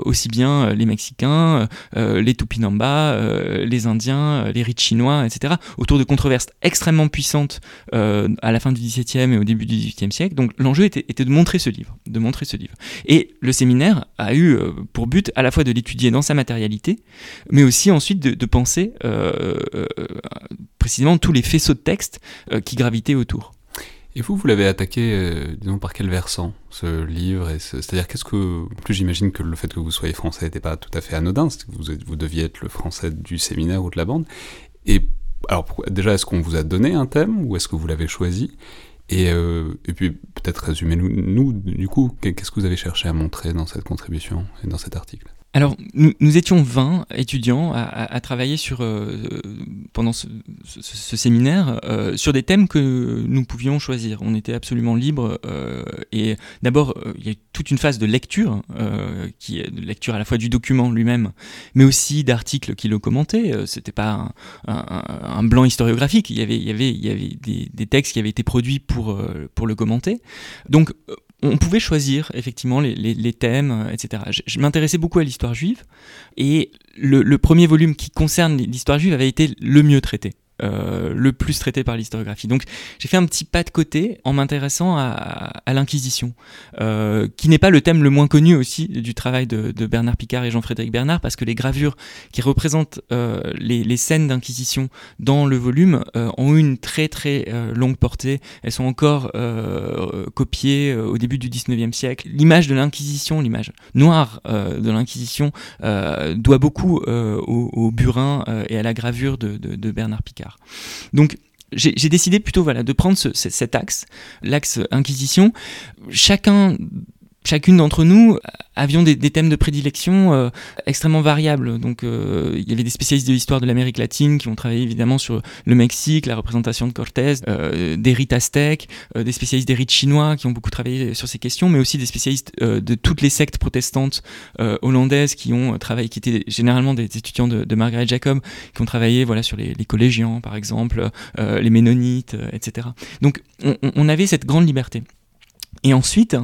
aussi 0.05 0.29
bien 0.29 0.73
les 0.73 0.85
Mexicains, 0.85 1.67
euh, 1.95 2.21
les 2.21 2.35
Tupinamba, 2.35 3.13
euh, 3.13 3.65
les 3.65 3.87
Indiens, 3.87 4.51
les 4.51 4.63
rites 4.63 4.79
chinois, 4.79 5.25
etc., 5.25 5.55
autour 5.77 5.97
de 5.97 6.03
controverses 6.03 6.47
extrêmement 6.61 7.07
puissantes 7.07 7.61
à 7.91 8.51
la 8.51 8.59
fin 8.59 8.71
du 8.71 8.81
XVIIe 8.81 9.33
et 9.33 9.37
au 9.37 9.43
début 9.43 9.65
du 9.65 9.75
XVIIIe 9.75 10.11
siècle. 10.11 10.35
Donc 10.35 10.51
l'enjeu 10.57 10.85
était, 10.85 11.03
de 11.25 11.29
montrer 11.29 11.59
ce 11.59 11.69
livre, 11.69 11.97
de 12.05 12.19
montrer 12.19 12.45
ce 12.45 12.57
livre. 12.57 12.73
Et 13.05 13.35
le 13.41 13.51
séminaire 13.51 14.05
a 14.17 14.35
eu 14.35 14.57
pour 14.93 15.07
but 15.07 15.31
à 15.35 15.41
la 15.41 15.51
fois 15.51 15.63
de 15.63 15.71
l'étudier 15.71 16.11
dans 16.11 16.21
sa 16.21 16.33
matérialité, 16.33 16.99
mais 17.51 17.63
aussi 17.63 17.91
ensuite 17.91 18.19
de, 18.19 18.45
penser 18.45 18.93
précisément 20.79 21.17
tous 21.17 21.31
les 21.31 21.41
faisceaux 21.41 21.73
de 21.73 21.79
textes 21.79 22.19
qui 22.63 22.75
gravitaient 22.75 23.15
autour. 23.15 23.53
Et 24.17 24.21
vous, 24.21 24.37
vous 24.37 24.47
l'avez 24.47 24.65
attaqué, 24.65 25.11
euh, 25.13 25.55
disons, 25.59 25.77
par 25.77 25.91
quel 25.91 26.09
versant, 26.09 26.53
ce 26.69 27.03
livre 27.03 27.49
C'est-à-dire, 27.59 28.07
qu'est-ce 28.07 28.23
que... 28.23 28.65
plus, 28.81 28.93
j'imagine 28.93 29.33
que 29.33 29.43
le 29.43 29.57
fait 29.57 29.73
que 29.73 29.79
vous 29.81 29.91
soyez 29.91 30.13
français 30.13 30.45
n'était 30.45 30.61
pas 30.61 30.77
tout 30.77 30.89
à 30.97 31.01
fait 31.01 31.15
anodin, 31.15 31.49
que 31.49 31.71
vous, 31.71 31.93
vous 32.05 32.15
deviez 32.15 32.45
être 32.45 32.61
le 32.61 32.69
français 32.69 33.11
du 33.11 33.37
séminaire 33.37 33.83
ou 33.83 33.89
de 33.89 33.97
la 33.97 34.05
bande. 34.05 34.25
Et 34.85 35.09
alors, 35.49 35.65
déjà, 35.89 36.13
est-ce 36.13 36.25
qu'on 36.25 36.39
vous 36.39 36.55
a 36.55 36.63
donné 36.63 36.93
un 36.93 37.05
thème, 37.05 37.45
ou 37.45 37.57
est-ce 37.57 37.67
que 37.67 37.75
vous 37.75 37.87
l'avez 37.87 38.07
choisi? 38.07 38.55
Et, 39.09 39.31
euh, 39.31 39.73
et 39.85 39.91
puis, 39.91 40.11
peut-être 40.11 40.59
résumez-nous, 40.63 41.09
nous, 41.09 41.51
du 41.51 41.89
coup, 41.89 42.17
qu'est-ce 42.21 42.51
que 42.51 42.59
vous 42.61 42.65
avez 42.65 42.77
cherché 42.77 43.09
à 43.09 43.13
montrer 43.13 43.51
dans 43.51 43.65
cette 43.65 43.83
contribution 43.83 44.45
et 44.63 44.67
dans 44.67 44.77
cet 44.77 44.95
article? 44.95 45.27
Alors, 45.55 45.77
nous, 45.93 46.37
étions 46.37 46.61
20 46.61 47.05
étudiants 47.15 47.71
à, 47.73 48.19
travailler 48.19 48.57
sur, 48.57 48.79
euh, 48.81 49.41
pendant 49.93 50.11
ce, 50.11 50.27
séminaire 51.15 51.79
euh, 51.85 52.17
sur 52.17 52.33
des 52.33 52.43
thèmes 52.43 52.67
que 52.67 53.23
nous 53.25 53.45
pouvions 53.45 53.79
choisir. 53.79 54.19
On 54.21 54.35
était 54.35 54.53
absolument 54.53 54.95
libres. 54.95 55.39
Euh, 55.45 55.85
et 56.11 56.35
d'abord, 56.61 56.93
il 57.17 57.25
y 57.25 57.29
a 57.29 57.35
toute 57.53 57.71
une 57.71 57.77
phase 57.77 57.99
de 57.99 58.05
lecture, 58.05 58.63
qui 59.39 59.61
est 59.61 59.71
de 59.71 59.79
lecture 59.79 60.13
à 60.13 60.19
la 60.19 60.25
fois 60.25 60.37
du 60.37 60.49
document 60.49 60.91
lui-même, 60.91 61.31
mais 61.73 61.85
aussi 61.85 62.25
d'articles 62.25 62.75
qui 62.75 62.89
le 62.89 62.99
commentaient. 62.99 63.53
C'était 63.65 63.93
pas 63.93 64.33
un, 64.67 65.43
blanc 65.43 65.63
historiographique. 65.63 66.29
Il 66.31 66.37
y 66.37 66.41
avait, 66.41 66.57
il 66.57 66.63
y 66.63 66.71
avait, 66.71 66.89
il 66.89 67.05
y 67.05 67.09
avait 67.09 67.29
des, 67.41 67.69
des 67.73 67.87
textes 67.87 68.11
qui 68.11 68.19
avaient 68.19 68.27
été 68.27 68.43
produits 68.43 68.79
pour, 68.79 69.17
pour 69.55 69.67
le 69.67 69.75
commenter. 69.75 70.21
Donc, 70.67 70.91
on 71.43 71.57
pouvait 71.57 71.79
choisir 71.79 72.31
effectivement 72.33 72.79
les, 72.79 73.33
thèmes, 73.33 73.71
euh, 73.71 73.91
etc. 73.91 74.23
Je, 74.45 74.59
m'intéressais 74.59 74.97
beaucoup 74.97 75.19
à 75.19 75.23
l'histoire 75.23 75.53
juive 75.53 75.83
et 76.37 76.71
le, 76.97 77.37
premier 77.37 77.67
volume 77.67 77.95
qui 77.95 78.09
concerne 78.09 78.57
l'histoire 78.57 78.99
juive 78.99 79.13
avait 79.13 79.27
été 79.27 79.55
le 79.59 79.83
mieux 79.83 80.01
traité. 80.01 80.33
Euh, 80.63 81.13
le 81.13 81.33
plus 81.33 81.59
traité 81.59 81.83
par 81.83 81.97
l'historiographie. 81.97 82.47
Donc 82.47 82.63
j'ai 82.97 83.09
fait 83.09 83.17
un 83.17 83.25
petit 83.25 83.43
pas 83.43 83.63
de 83.63 83.69
côté 83.69 84.19
en 84.23 84.31
m'intéressant 84.31 84.95
à, 84.97 85.51
l'Inquisition, 85.67 86.33
euh, 86.79 87.27
qui 87.35 87.49
n'est 87.49 87.57
pas 87.57 87.69
le 87.69 87.81
thème 87.81 88.01
le 88.03 88.09
moins 88.09 88.27
connu 88.27 88.55
aussi 88.55 88.87
du 88.87 89.13
travail 89.13 89.47
de, 89.47 89.85
Bernard 89.85 90.15
Picard 90.15 90.45
et 90.45 90.51
Jean-Frédéric 90.51 90.93
Bernard, 90.93 91.19
parce 91.19 91.35
que 91.35 91.43
les 91.43 91.55
gravures 91.55 91.97
qui 92.31 92.41
représentent 92.41 93.01
euh, 93.11 93.41
les, 93.57 93.97
scènes 93.97 94.29
d'Inquisition 94.29 94.87
dans 95.19 95.45
le 95.45 95.57
volume 95.57 96.03
ont 96.15 96.55
une 96.55 96.77
très 96.77 97.09
très 97.09 97.45
longue 97.73 97.97
portée. 97.97 98.39
Elles 98.63 98.71
sont 98.71 98.83
encore 98.85 99.31
copiées 100.33 100.95
au 100.95 101.17
début 101.17 101.37
du 101.37 101.49
19e 101.49 101.91
siècle. 101.91 102.29
L'image 102.31 102.67
de 102.67 102.75
l'Inquisition, 102.75 103.41
l'image 103.41 103.71
noire 103.93 104.41
de 104.45 104.91
l'Inquisition, 104.91 105.51
doit 105.81 106.57
beaucoup 106.59 107.01
au, 107.05 107.91
burin 107.91 108.43
et 108.69 108.77
à 108.77 108.83
la 108.83 108.93
gravure 108.93 109.37
de 109.37 109.91
Bernard 109.91 110.23
Picard. 110.23 110.44
Donc 111.13 111.37
j'ai 111.71 112.09
décidé 112.09 112.39
plutôt 112.39 112.63
de 112.63 112.93
prendre 112.93 113.17
cet 113.17 113.75
axe, 113.75 114.05
l'axe 114.41 114.79
Inquisition. 114.91 115.51
Chacun 116.09 116.77
chacune 117.45 117.77
d'entre 117.77 118.03
nous 118.03 118.37
avions 118.75 119.03
des, 119.03 119.17
thèmes 119.17 119.49
de 119.49 119.55
prédilection 119.55 120.33
euh, 120.33 120.49
extrêmement 120.85 121.21
variables. 121.21 121.79
Donc, 121.79 122.03
euh, 122.03 122.53
il 122.57 122.69
y 122.69 122.73
avait 122.73 122.83
des 122.83 122.89
spécialistes 122.89 123.27
de 123.27 123.33
l'histoire 123.33 123.61
de 123.61 123.65
l'Amérique 123.65 123.97
latine 123.97 124.37
qui 124.37 124.47
ont 124.47 124.55
travaillé 124.55 124.81
évidemment 124.81 125.17
sur 125.17 125.41
le 125.65 125.75
Mexique, 125.75 126.25
la 126.25 126.35
représentation 126.35 126.87
de 126.87 126.93
Cortés, 126.93 127.35
euh, 127.47 127.95
des 127.95 128.13
rites 128.13 128.33
aztèques, 128.33 128.89
des 129.15 129.31
spécialistes 129.31 129.67
des 129.67 129.73
rites 129.73 129.91
chinois 129.91 130.35
qui 130.35 130.47
ont 130.47 130.51
beaucoup 130.51 130.69
travaillé 130.69 131.13
sur 131.13 131.27
ces 131.27 131.39
questions, 131.39 131.69
mais 131.69 131.79
aussi 131.79 131.97
des 131.97 132.05
spécialistes 132.05 132.51
de 132.61 132.95
toutes 132.95 133.21
les 133.21 133.29
sectes 133.29 133.57
protestantes 133.57 134.23
hollandaises 134.81 135.35
qui 135.35 135.53
ont 135.53 135.77
travaillé, 135.77 136.09
qui 136.09 136.19
étaient 136.19 136.43
généralement 136.47 136.93
des 136.93 137.03
étudiants 137.03 137.47
de, 137.47 137.75
Margaret 137.75 138.07
Jacob, 138.07 138.39
qui 138.73 138.81
ont 138.81 138.85
travaillé 138.85 139.25
voilà 139.25 139.43
sur 139.43 139.57
les, 139.57 139.73
collégiens 139.85 140.39
par 140.41 140.55
exemple, 140.55 141.09
les 141.37 141.69
ménonites, 141.69 142.35
etc. 142.51 142.87
Donc, 143.21 143.41
on 143.63 144.09
avait 144.09 144.27
cette 144.27 144.45
grande 144.45 144.65
liberté. 144.65 145.03
Et 145.85 145.93
ensuite, 145.93 146.35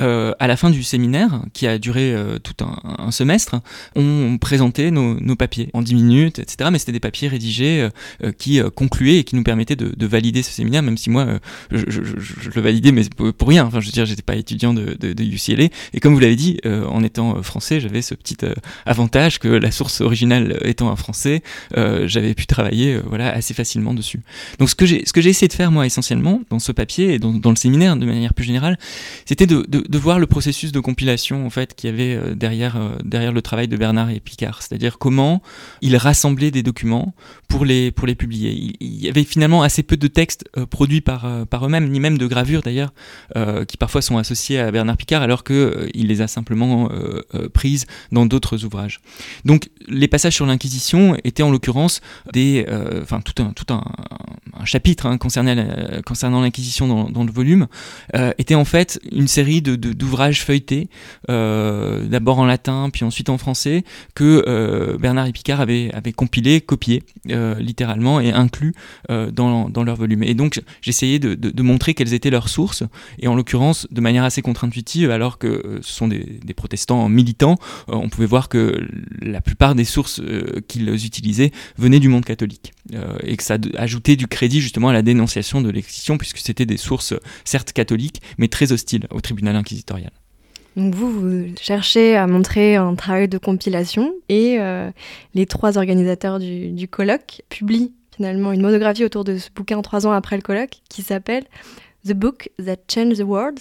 euh, 0.00 0.32
à 0.40 0.46
la 0.46 0.56
fin 0.56 0.70
du 0.70 0.82
séminaire, 0.82 1.42
qui 1.52 1.66
a 1.66 1.78
duré 1.78 2.14
euh, 2.14 2.38
tout 2.38 2.54
un, 2.64 3.10
semestre, 3.10 3.60
on 3.94 4.38
présentait 4.40 4.90
nos, 4.90 5.36
papiers 5.36 5.68
en 5.74 5.82
10 5.82 5.94
minutes, 5.94 6.38
etc. 6.38 6.70
Mais 6.72 6.78
c'était 6.78 6.92
des 6.92 7.00
papiers 7.00 7.28
rédigés 7.28 7.90
euh, 8.24 8.32
qui 8.32 8.58
concluaient 8.74 9.18
et 9.18 9.24
qui 9.24 9.36
nous 9.36 9.42
permettaient 9.42 9.76
de, 9.76 10.06
valider 10.06 10.42
ce 10.42 10.50
séminaire, 10.50 10.82
même 10.82 10.96
si 10.96 11.10
moi, 11.10 11.26
je, 11.70 11.84
le 12.54 12.62
validais, 12.62 12.90
mais 12.90 13.02
pour 13.36 13.48
rien. 13.48 13.66
Enfin, 13.66 13.80
je 13.80 13.86
veux 13.86 13.92
dire, 13.92 14.06
j'étais 14.06 14.22
pas 14.22 14.36
étudiant 14.36 14.72
de, 14.72 14.96
UCLA. 15.22 15.68
Et 15.92 16.00
comme 16.00 16.14
vous 16.14 16.20
l'avez 16.20 16.36
dit, 16.36 16.58
en 16.64 17.04
étant 17.04 17.42
français, 17.42 17.80
j'avais 17.80 18.00
ce 18.00 18.14
petit 18.14 18.38
avantage 18.86 19.40
que 19.40 19.48
la 19.48 19.72
source 19.72 20.00
originale 20.00 20.58
étant 20.64 20.90
un 20.90 20.96
français, 20.96 21.42
j'avais 21.74 22.32
pu 22.32 22.46
travailler 22.46 22.98
voilà, 23.04 23.30
assez 23.30 23.52
facilement 23.52 23.92
dessus. 23.92 24.20
Donc, 24.58 24.70
ce 24.70 24.74
que 24.74 24.86
j'ai 24.86 25.28
essayé 25.28 25.48
de 25.48 25.52
faire, 25.52 25.70
moi, 25.70 25.84
essentiellement, 25.84 26.40
dans 26.48 26.60
ce 26.60 26.72
papier 26.72 27.14
et 27.14 27.18
dans 27.18 27.50
le 27.50 27.56
séminaire, 27.56 27.96
de 27.96 28.06
manière 28.06 28.32
plus 28.32 28.44
générale, 28.44 28.78
c'était 29.26 29.46
de, 29.46 29.66
de, 29.66 29.98
voir 29.98 30.18
le 30.18 30.26
processus 30.26 30.70
de 30.70 30.78
compilation 30.78 31.44
en 31.44 31.50
fait 31.50 31.74
qu'il 31.74 31.90
y 31.90 31.92
avait 31.92 32.14
euh, 32.14 32.34
derrière, 32.34 32.76
euh, 32.76 32.96
derrière 33.04 33.32
le 33.32 33.42
travail 33.42 33.66
de 33.66 33.76
Bernard 33.76 34.10
et 34.10 34.20
Picard, 34.20 34.62
c'est-à-dire 34.62 34.98
comment 34.98 35.42
ils 35.82 35.96
rassemblaient 35.96 36.52
des 36.52 36.62
documents 36.62 37.12
pour 37.48 37.64
les, 37.64 37.90
pour 37.90 38.06
les 38.06 38.14
publier. 38.14 38.76
Il, 38.80 39.04
y 39.04 39.08
avait 39.08 39.24
finalement 39.24 39.62
assez 39.62 39.82
peu 39.82 39.96
de 39.96 40.06
textes 40.06 40.44
euh, 40.56 40.64
produits 40.64 41.00
par, 41.00 41.46
par 41.46 41.66
eux-mêmes, 41.66 41.90
ni 41.90 41.98
même 41.98 42.18
de 42.18 42.26
gravures 42.26 42.62
d'ailleurs, 42.62 42.92
qui 43.68 43.76
parfois 43.76 44.02
sont 44.02 44.18
associés 44.18 44.58
à 44.58 44.70
Bernard 44.70 44.96
Picard 44.96 45.22
alors 45.22 45.44
qu'il 45.44 46.06
les 46.06 46.20
a 46.20 46.28
simplement 46.28 46.88
prises 47.52 47.86
dans 48.12 48.26
d'autres 48.26 48.64
ouvrages. 48.64 49.00
Donc 49.44 49.68
les 49.88 50.08
passages 50.08 50.34
sur 50.34 50.46
l'Inquisition 50.46 51.16
étaient 51.24 51.42
en 51.42 51.50
l'occurrence 51.50 52.00
des, 52.32 52.64
enfin 53.02 53.20
tout 53.20 53.42
un, 53.42 53.50
tout 53.50 53.72
un, 53.72 53.84
un 54.58 54.64
chapitre 54.64 55.06
hein, 55.06 55.18
concernant 55.18 56.40
l'Inquisition 56.40 56.86
dans, 56.86 57.10
dans, 57.10 57.24
le 57.24 57.32
volume, 57.32 57.66
était 58.38 58.54
en 58.54 58.64
fait 58.64 58.75
une 59.12 59.28
série 59.28 59.62
de, 59.62 59.76
d'ouvrages 59.76 60.42
feuilletés, 60.42 60.88
euh, 61.30 62.06
d'abord 62.06 62.38
en 62.38 62.46
latin, 62.46 62.90
puis 62.92 63.04
ensuite 63.04 63.28
en 63.28 63.38
français, 63.38 63.84
que 64.14 64.44
euh, 64.46 64.98
Bernard 64.98 65.26
et 65.26 65.32
Picard 65.32 65.60
avaient, 65.60 65.90
avaient 65.92 66.12
compilé, 66.12 66.60
copié 66.60 67.02
euh, 67.30 67.54
littéralement 67.58 68.20
et 68.20 68.32
inclus 68.32 68.74
dans, 69.08 69.68
dans, 69.68 69.84
leur 69.84 69.96
volume. 69.96 70.22
Et 70.22 70.34
donc 70.34 70.60
j'essayais 70.80 71.18
de, 71.18 71.34
de, 71.34 71.62
montrer 71.62 71.94
quelles 71.94 72.14
étaient 72.14 72.30
leurs 72.30 72.48
sources, 72.48 72.82
et 73.18 73.28
en 73.28 73.34
l'occurrence 73.34 73.86
de 73.90 74.00
manière 74.00 74.24
assez 74.24 74.42
contre-intuitive, 74.42 75.10
alors 75.10 75.38
que 75.38 75.80
ce 75.82 75.92
sont 75.92 76.08
des, 76.08 76.40
des 76.44 76.54
protestants 76.54 77.08
militants, 77.08 77.56
on 77.88 78.08
pouvait 78.08 78.26
voir 78.26 78.48
que 78.48 78.86
la 79.20 79.40
plupart 79.40 79.74
des 79.74 79.84
sources 79.84 80.20
qu'ils 80.68 80.88
utilisaient 80.88 81.52
venaient 81.78 82.00
du 82.00 82.08
monde 82.08 82.24
catholique, 82.24 82.72
et 83.22 83.36
que 83.36 83.42
ça 83.42 83.58
ajoutait 83.76 84.16
du 84.16 84.26
crédit 84.26 84.60
justement 84.60 84.88
à 84.88 84.92
la 84.92 85.02
dénonciation 85.02 85.60
de 85.60 85.70
l'excision, 85.70 86.18
puisque 86.18 86.38
c'était 86.38 86.66
des 86.66 86.76
sources 86.76 87.14
certes 87.44 87.72
catholiques, 87.72 88.20
mais 88.38 88.48
très 88.48 88.55
hostile 88.64 89.06
au 89.10 89.20
tribunal 89.20 89.56
inquisitorial. 89.56 90.10
Donc 90.76 90.94
vous, 90.94 91.10
vous 91.10 91.54
cherchez 91.60 92.16
à 92.16 92.26
montrer 92.26 92.76
un 92.76 92.94
travail 92.94 93.28
de 93.28 93.38
compilation 93.38 94.14
et 94.28 94.60
euh, 94.60 94.90
les 95.34 95.46
trois 95.46 95.78
organisateurs 95.78 96.38
du, 96.38 96.86
colloque 96.88 97.42
publient 97.48 97.92
finalement 98.14 98.52
une 98.52 98.60
monographie 98.60 99.04
autour 99.04 99.24
de 99.24 99.38
ce 99.38 99.48
bouquin 99.54 99.80
trois 99.80 100.06
ans 100.06 100.12
après 100.12 100.36
le 100.36 100.42
colloque 100.42 100.80
qui 100.90 101.02
s'appelle 101.02 101.44
The 102.06 102.12
Book 102.12 102.50
That 102.64 102.76
Changed 102.88 103.18
the 103.18 103.24
World, 103.24 103.58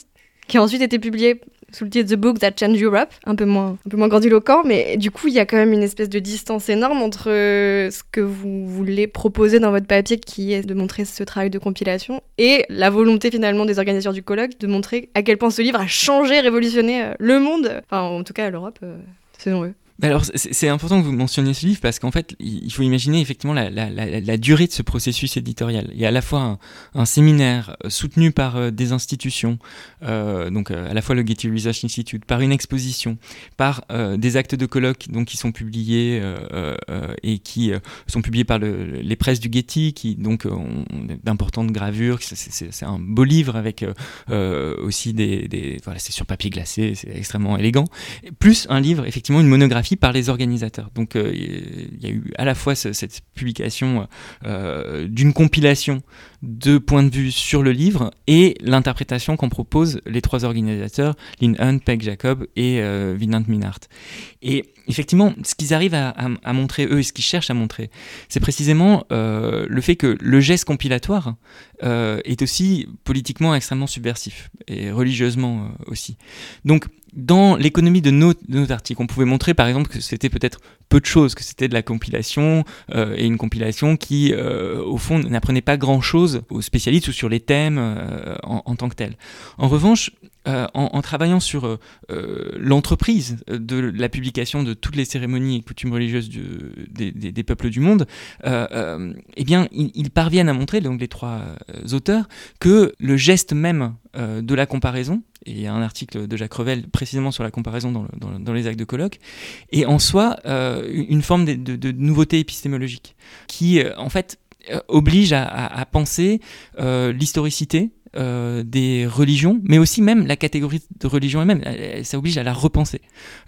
qui 0.48 0.58
a 0.58 0.64
ensuite 0.64 0.82
été 0.82 1.00
publié 1.00 1.40
sous 1.72 1.84
le 1.84 1.90
titre 1.90 2.10
The 2.10 2.16
Book 2.16 2.40
That 2.40 2.52
Changed 2.60 2.82
Europe, 2.82 3.10
un 3.26 3.36
peu 3.36 3.46
moins, 3.46 3.78
un 3.86 3.90
peu 3.90 3.98
moins 3.98 4.08
grandiloquent, 4.08 4.64
mais 4.66 4.98
du 4.98 5.12
coup, 5.12 5.28
il 5.28 5.34
y 5.34 5.40
a 5.40 5.46
quand 5.46 5.58
même 5.58 5.74
une 5.74 5.84
espèce 5.84 6.10
de 6.10 6.20
distance 6.20 6.70
énorme 6.70 7.02
entre 7.02 7.26
ce 7.26 8.02
que 8.12 8.22
vous 8.22 8.68
voulez 8.68 9.08
proposer 9.08 9.60
dans 9.60 9.72
votre 9.72 9.88
papier, 9.88 10.18
qui 10.18 10.54
est 10.54 10.66
de 10.66 10.74
montrer 10.74 11.06
ce 11.06 11.24
travail 11.24 11.50
de 11.50 11.60
compilation, 11.60 12.22
et 12.38 12.66
la 12.70 12.90
volonté 12.90 13.32
finalement 13.32 13.66
des 13.66 13.80
organisateurs 13.80 14.14
du 14.14 14.24
colloque 14.24 14.58
de 14.60 14.68
montrer 14.68 15.10
à 15.14 15.24
quel 15.24 15.38
point 15.38 15.50
ce 15.50 15.62
livre 15.62 15.80
a 15.80 15.88
changé, 15.88 16.40
révolutionné 16.40 17.14
le 17.20 17.40
monde, 17.40 17.82
enfin 17.86 18.02
en 18.02 18.24
tout 18.24 18.34
cas 18.34 18.50
l'Europe, 18.50 18.80
selon 19.38 19.66
eux. 19.66 19.74
Alors, 20.04 20.26
c'est 20.36 20.68
important 20.68 21.00
que 21.00 21.06
vous 21.06 21.14
mentionniez 21.14 21.54
ce 21.54 21.66
livre 21.66 21.80
parce 21.80 22.00
qu'en 22.00 22.12
fait, 22.12 22.36
il 22.40 22.72
faut 22.74 22.84
imaginer 22.84 23.22
effectivement 23.22 23.54
la, 23.54 24.38
durée 24.38 24.68
de 24.68 24.72
ce 24.74 24.82
processus 24.82 25.38
éditorial. 25.38 25.90
Il 25.94 26.00
y 26.00 26.06
a 26.06 26.10
à 26.10 26.12
la 26.12 26.22
fois 26.22 26.60
un, 26.94 27.06
séminaire 27.06 27.78
euh, 27.86 27.90
soutenu 27.90 28.32
par 28.32 28.58
euh, 28.58 28.72
des 28.72 28.92
institutions, 28.92 29.58
euh, 30.04 30.50
donc 30.50 30.70
à 30.72 30.94
la 30.94 31.02
fois 31.02 31.16
le 31.16 31.26
Getty 31.26 31.50
Research 31.50 31.86
Institute, 31.86 32.26
par 32.26 32.42
une 32.42 32.52
exposition, 32.52 33.18
par 33.56 33.86
des 34.18 34.38
actes 34.38 34.56
de 34.56 34.66
colloque 34.66 35.08
donc, 35.10 35.28
qui 35.28 35.38
sont 35.38 35.52
publiés 35.52 36.22
et 37.24 37.40
qui 37.40 37.72
sont 38.08 38.22
publiés 38.22 38.44
par 38.44 38.60
le, 38.60 39.00
les 39.02 39.16
presses 39.16 39.40
du 39.40 39.50
Getty, 39.52 39.94
qui 39.94 40.16
donc 40.16 40.46
ont 40.46 40.86
d'importantes 41.24 41.72
gravures. 41.72 42.20
C'est 42.22 42.86
un 42.86 43.00
beau 43.00 43.24
livre 43.24 43.56
avec 43.56 43.86
aussi 44.30 45.14
des, 45.14 45.48
des 45.48 45.80
voilà, 45.84 46.00
c'est 46.00 46.12
sur 46.12 46.26
papier 46.26 46.50
glacé, 46.50 46.96
c'est 46.96 47.16
extrêmement 47.16 47.58
élégant. 47.58 47.86
Plus 48.40 48.68
un 48.70 48.80
livre, 48.80 49.06
effectivement, 49.06 49.40
une 49.40 49.48
monographie 49.48 49.85
par 49.96 50.12
les 50.12 50.30
organisateurs. 50.30 50.90
Donc 50.96 51.16
euh, 51.16 51.32
il 51.34 52.02
y 52.02 52.08
a 52.08 52.10
eu 52.10 52.32
à 52.38 52.46
la 52.46 52.56
fois 52.56 52.74
cette 52.74 53.22
publication 53.36 54.08
euh, 54.46 55.08
d'une 55.08 55.34
compilation 55.34 56.02
de 56.42 56.78
points 56.78 57.04
de 57.04 57.10
vue 57.10 57.32
sur 57.32 57.62
le 57.62 57.72
livre 57.72 58.12
et 58.28 58.56
l'interprétation 58.62 59.38
qu'en 59.38 59.50
proposent 59.50 60.02
les 60.06 60.22
trois 60.22 60.46
organisateurs, 60.46 61.16
Lynn 61.42 61.56
Hunt, 61.60 61.80
Peg 61.80 62.02
Jacob 62.02 62.48
et 62.56 62.82
euh, 62.82 63.16
Vinant. 63.18 63.44
Et 64.42 64.66
effectivement, 64.88 65.34
ce 65.44 65.56
qu'ils 65.56 65.74
arrivent 65.74 65.96
à, 65.96 66.54
montrer, 66.54 66.86
eux, 66.86 67.00
et 67.00 67.04
ce 67.04 67.14
qu'ils 67.14 67.26
cherchent 67.26 67.50
à 67.50 67.54
montrer, 67.54 67.90
c'est 68.30 68.40
précisément 68.40 69.06
le 69.10 69.82
fait 69.82 69.96
que 69.96 70.18
le 70.20 70.40
geste 70.40 70.66
compilatoire 70.66 71.36
est 71.82 72.42
aussi 72.42 72.88
politiquement 73.04 73.56
extrêmement 73.56 73.88
subversif, 73.88 74.50
et 74.68 74.92
religieusement 74.92 75.70
aussi. 75.88 76.18
Donc, 76.64 76.86
dans 77.16 77.56
l'économie 77.56 78.02
de 78.02 78.12
nos, 78.12 78.34
articles, 78.72 79.02
on 79.02 79.08
pouvait 79.08 79.26
montrer 79.26 79.54
par 79.54 79.68
exemple 79.68 79.90
que 79.90 80.02
c'était 80.02 80.30
peut-être 80.30 80.60
peu 80.90 81.00
de 81.00 81.06
choses, 81.06 81.36
que 81.36 81.44
c'était 81.44 81.68
de 81.68 81.74
la 81.74 81.82
compilation 81.82 82.64
euh, 82.94 83.16
et 83.18 83.26
une 83.26 83.38
compilation 83.38 83.98
qui, 83.98 84.34
euh, 84.34 84.84
au 84.84 84.98
fond, 84.98 85.20
n'apprenait 85.20 85.62
pas 85.62 85.78
grand-chose 85.78 86.42
aux 86.50 86.62
spécialistes 86.62 87.08
ou 87.08 87.12
sur 87.12 87.30
les 87.30 87.40
thèmes 87.40 87.78
euh, 87.80 88.36
en, 88.44 88.76
tant 88.76 88.90
que 88.90 88.96
tels. 88.96 89.18
En 89.58 89.68
revanche, 89.68 90.12
en, 90.46 91.02
travaillant 91.02 91.40
sur 91.40 91.80
l'entreprise 92.08 93.38
de 93.48 93.80
la 93.80 94.10
publication 94.10 94.62
de 94.62 94.76
toutes 94.76 94.96
les 94.96 95.06
cérémonies 95.06 95.58
et 95.58 95.62
coutumes 95.62 95.92
religieuses 95.92 96.30
des, 96.30 97.44
peuples 97.44 97.72
du 97.72 97.80
monde, 97.80 98.06
eh 98.44 99.44
bien, 99.44 99.68
ils, 99.72 100.12
parviennent 100.12 100.50
à 100.50 100.54
montrer, 100.54 100.82
donc 100.82 101.02
les 101.02 101.08
trois 101.08 101.42
auteurs, 101.94 102.28
que 102.60 102.94
le 103.00 103.18
geste 103.18 103.54
même 103.54 103.96
de 104.16 104.54
la 104.54 104.68
comparaison, 104.68 105.24
et 105.48 105.52
il 105.52 105.62
y 105.62 105.68
a 105.68 105.74
un 105.74 105.82
article 105.82 106.28
de 106.28 106.38
Jacques 106.38 106.54
Revel 106.54 106.88
précisément 106.90 107.32
sur 107.32 107.44
la 107.44 107.50
comparaison 107.50 107.92
dans, 107.92 108.06
dans, 108.40 108.54
les 108.54 108.68
actes 108.68 108.80
de 108.80 108.86
colloque, 108.86 109.20
et 109.72 109.88
en 109.88 109.98
soi 109.98 110.38
une 110.88 111.22
forme 111.22 111.46
de, 111.46 111.92
nouveauté 111.92 112.40
épistémologique 112.40 113.16
qui 113.48 113.80
euh, 113.80 113.94
en 113.98 114.10
fait 114.10 114.40
euh, 114.72 114.80
oblige 114.88 115.34
à, 115.34 115.86
penser 115.92 116.40
l'historicité 116.78 117.92
des 118.18 119.06
religions, 119.06 119.60
mais 119.64 119.78
aussi 119.78 120.02
même 120.02 120.26
la 120.26 120.38
catégorie 120.38 120.82
de 121.02 121.08
religion 121.08 121.42
elle-même. 121.42 121.62
Ça 122.06 122.18
oblige 122.18 122.38
à 122.38 122.44
la 122.44 122.54
repenser 122.54 123.02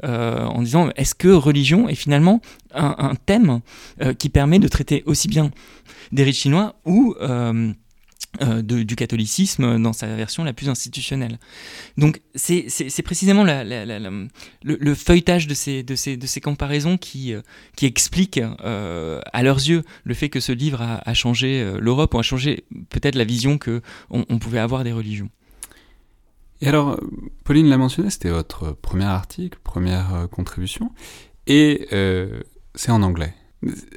en 0.04 0.62
disant 0.62 0.90
est-ce 0.98 1.16
que 1.16 1.30
religion 1.30 1.88
est 1.88 1.96
finalement 1.96 2.42
un 2.74 3.14
thème 3.26 3.62
qui 4.20 4.28
permet 4.28 4.60
de 4.60 4.68
traiter 4.68 5.04
aussi 5.06 5.30
bien 5.30 5.52
des 6.12 6.24
rites 6.24 6.36
chinois 6.36 6.76
ou 6.86 7.16
euh, 8.42 8.62
du 8.62 8.96
catholicisme 8.96 9.82
dans 9.82 9.94
sa 9.94 10.06
version 10.16 10.44
la 10.44 10.54
plus 10.54 10.70
institutionnelle. 10.70 11.40
Donc 11.98 12.22
c'est 12.36 13.02
précisément 13.02 13.44
le, 13.44 14.94
feuilletage 14.94 15.48
de 15.48 15.56
ces, 15.56 15.82
de 15.82 15.96
ces, 15.96 16.18
de 16.18 16.28
ces 16.28 16.40
comparaisons 16.40 16.98
qui, 16.98 17.34
euh, 17.34 17.42
qui 17.76 17.88
explique 17.88 18.38
euh, 18.38 19.22
à 19.34 19.42
leurs 19.42 19.58
yeux 19.58 19.82
le 20.04 20.14
fait 20.14 20.30
que 20.30 20.40
ce 20.40 20.52
livre 20.52 20.82
a, 20.82 21.14
changé 21.16 21.68
l'Europe 21.80 22.14
ou 22.14 22.20
a 22.20 22.22
changé 22.22 22.66
peut-être 22.90 23.16
la 23.16 23.24
vision 23.24 23.58
qu'on 23.58 23.82
on 24.12 24.38
pouvait 24.38 24.60
avoir 24.60 24.84
des 24.84 24.92
religions. 24.92 25.30
Et 26.62 26.68
alors, 26.68 27.00
Pauline 27.44 27.70
l'a 27.70 27.78
mentionné, 27.78 28.12
c'était 28.12 28.30
votre 28.30 28.72
premier 28.74 29.06
article, 29.06 29.58
première 29.64 30.28
contribution, 30.32 30.92
et 31.48 31.88
c'est 32.76 32.92
en 32.92 33.02
anglais. 33.02 33.34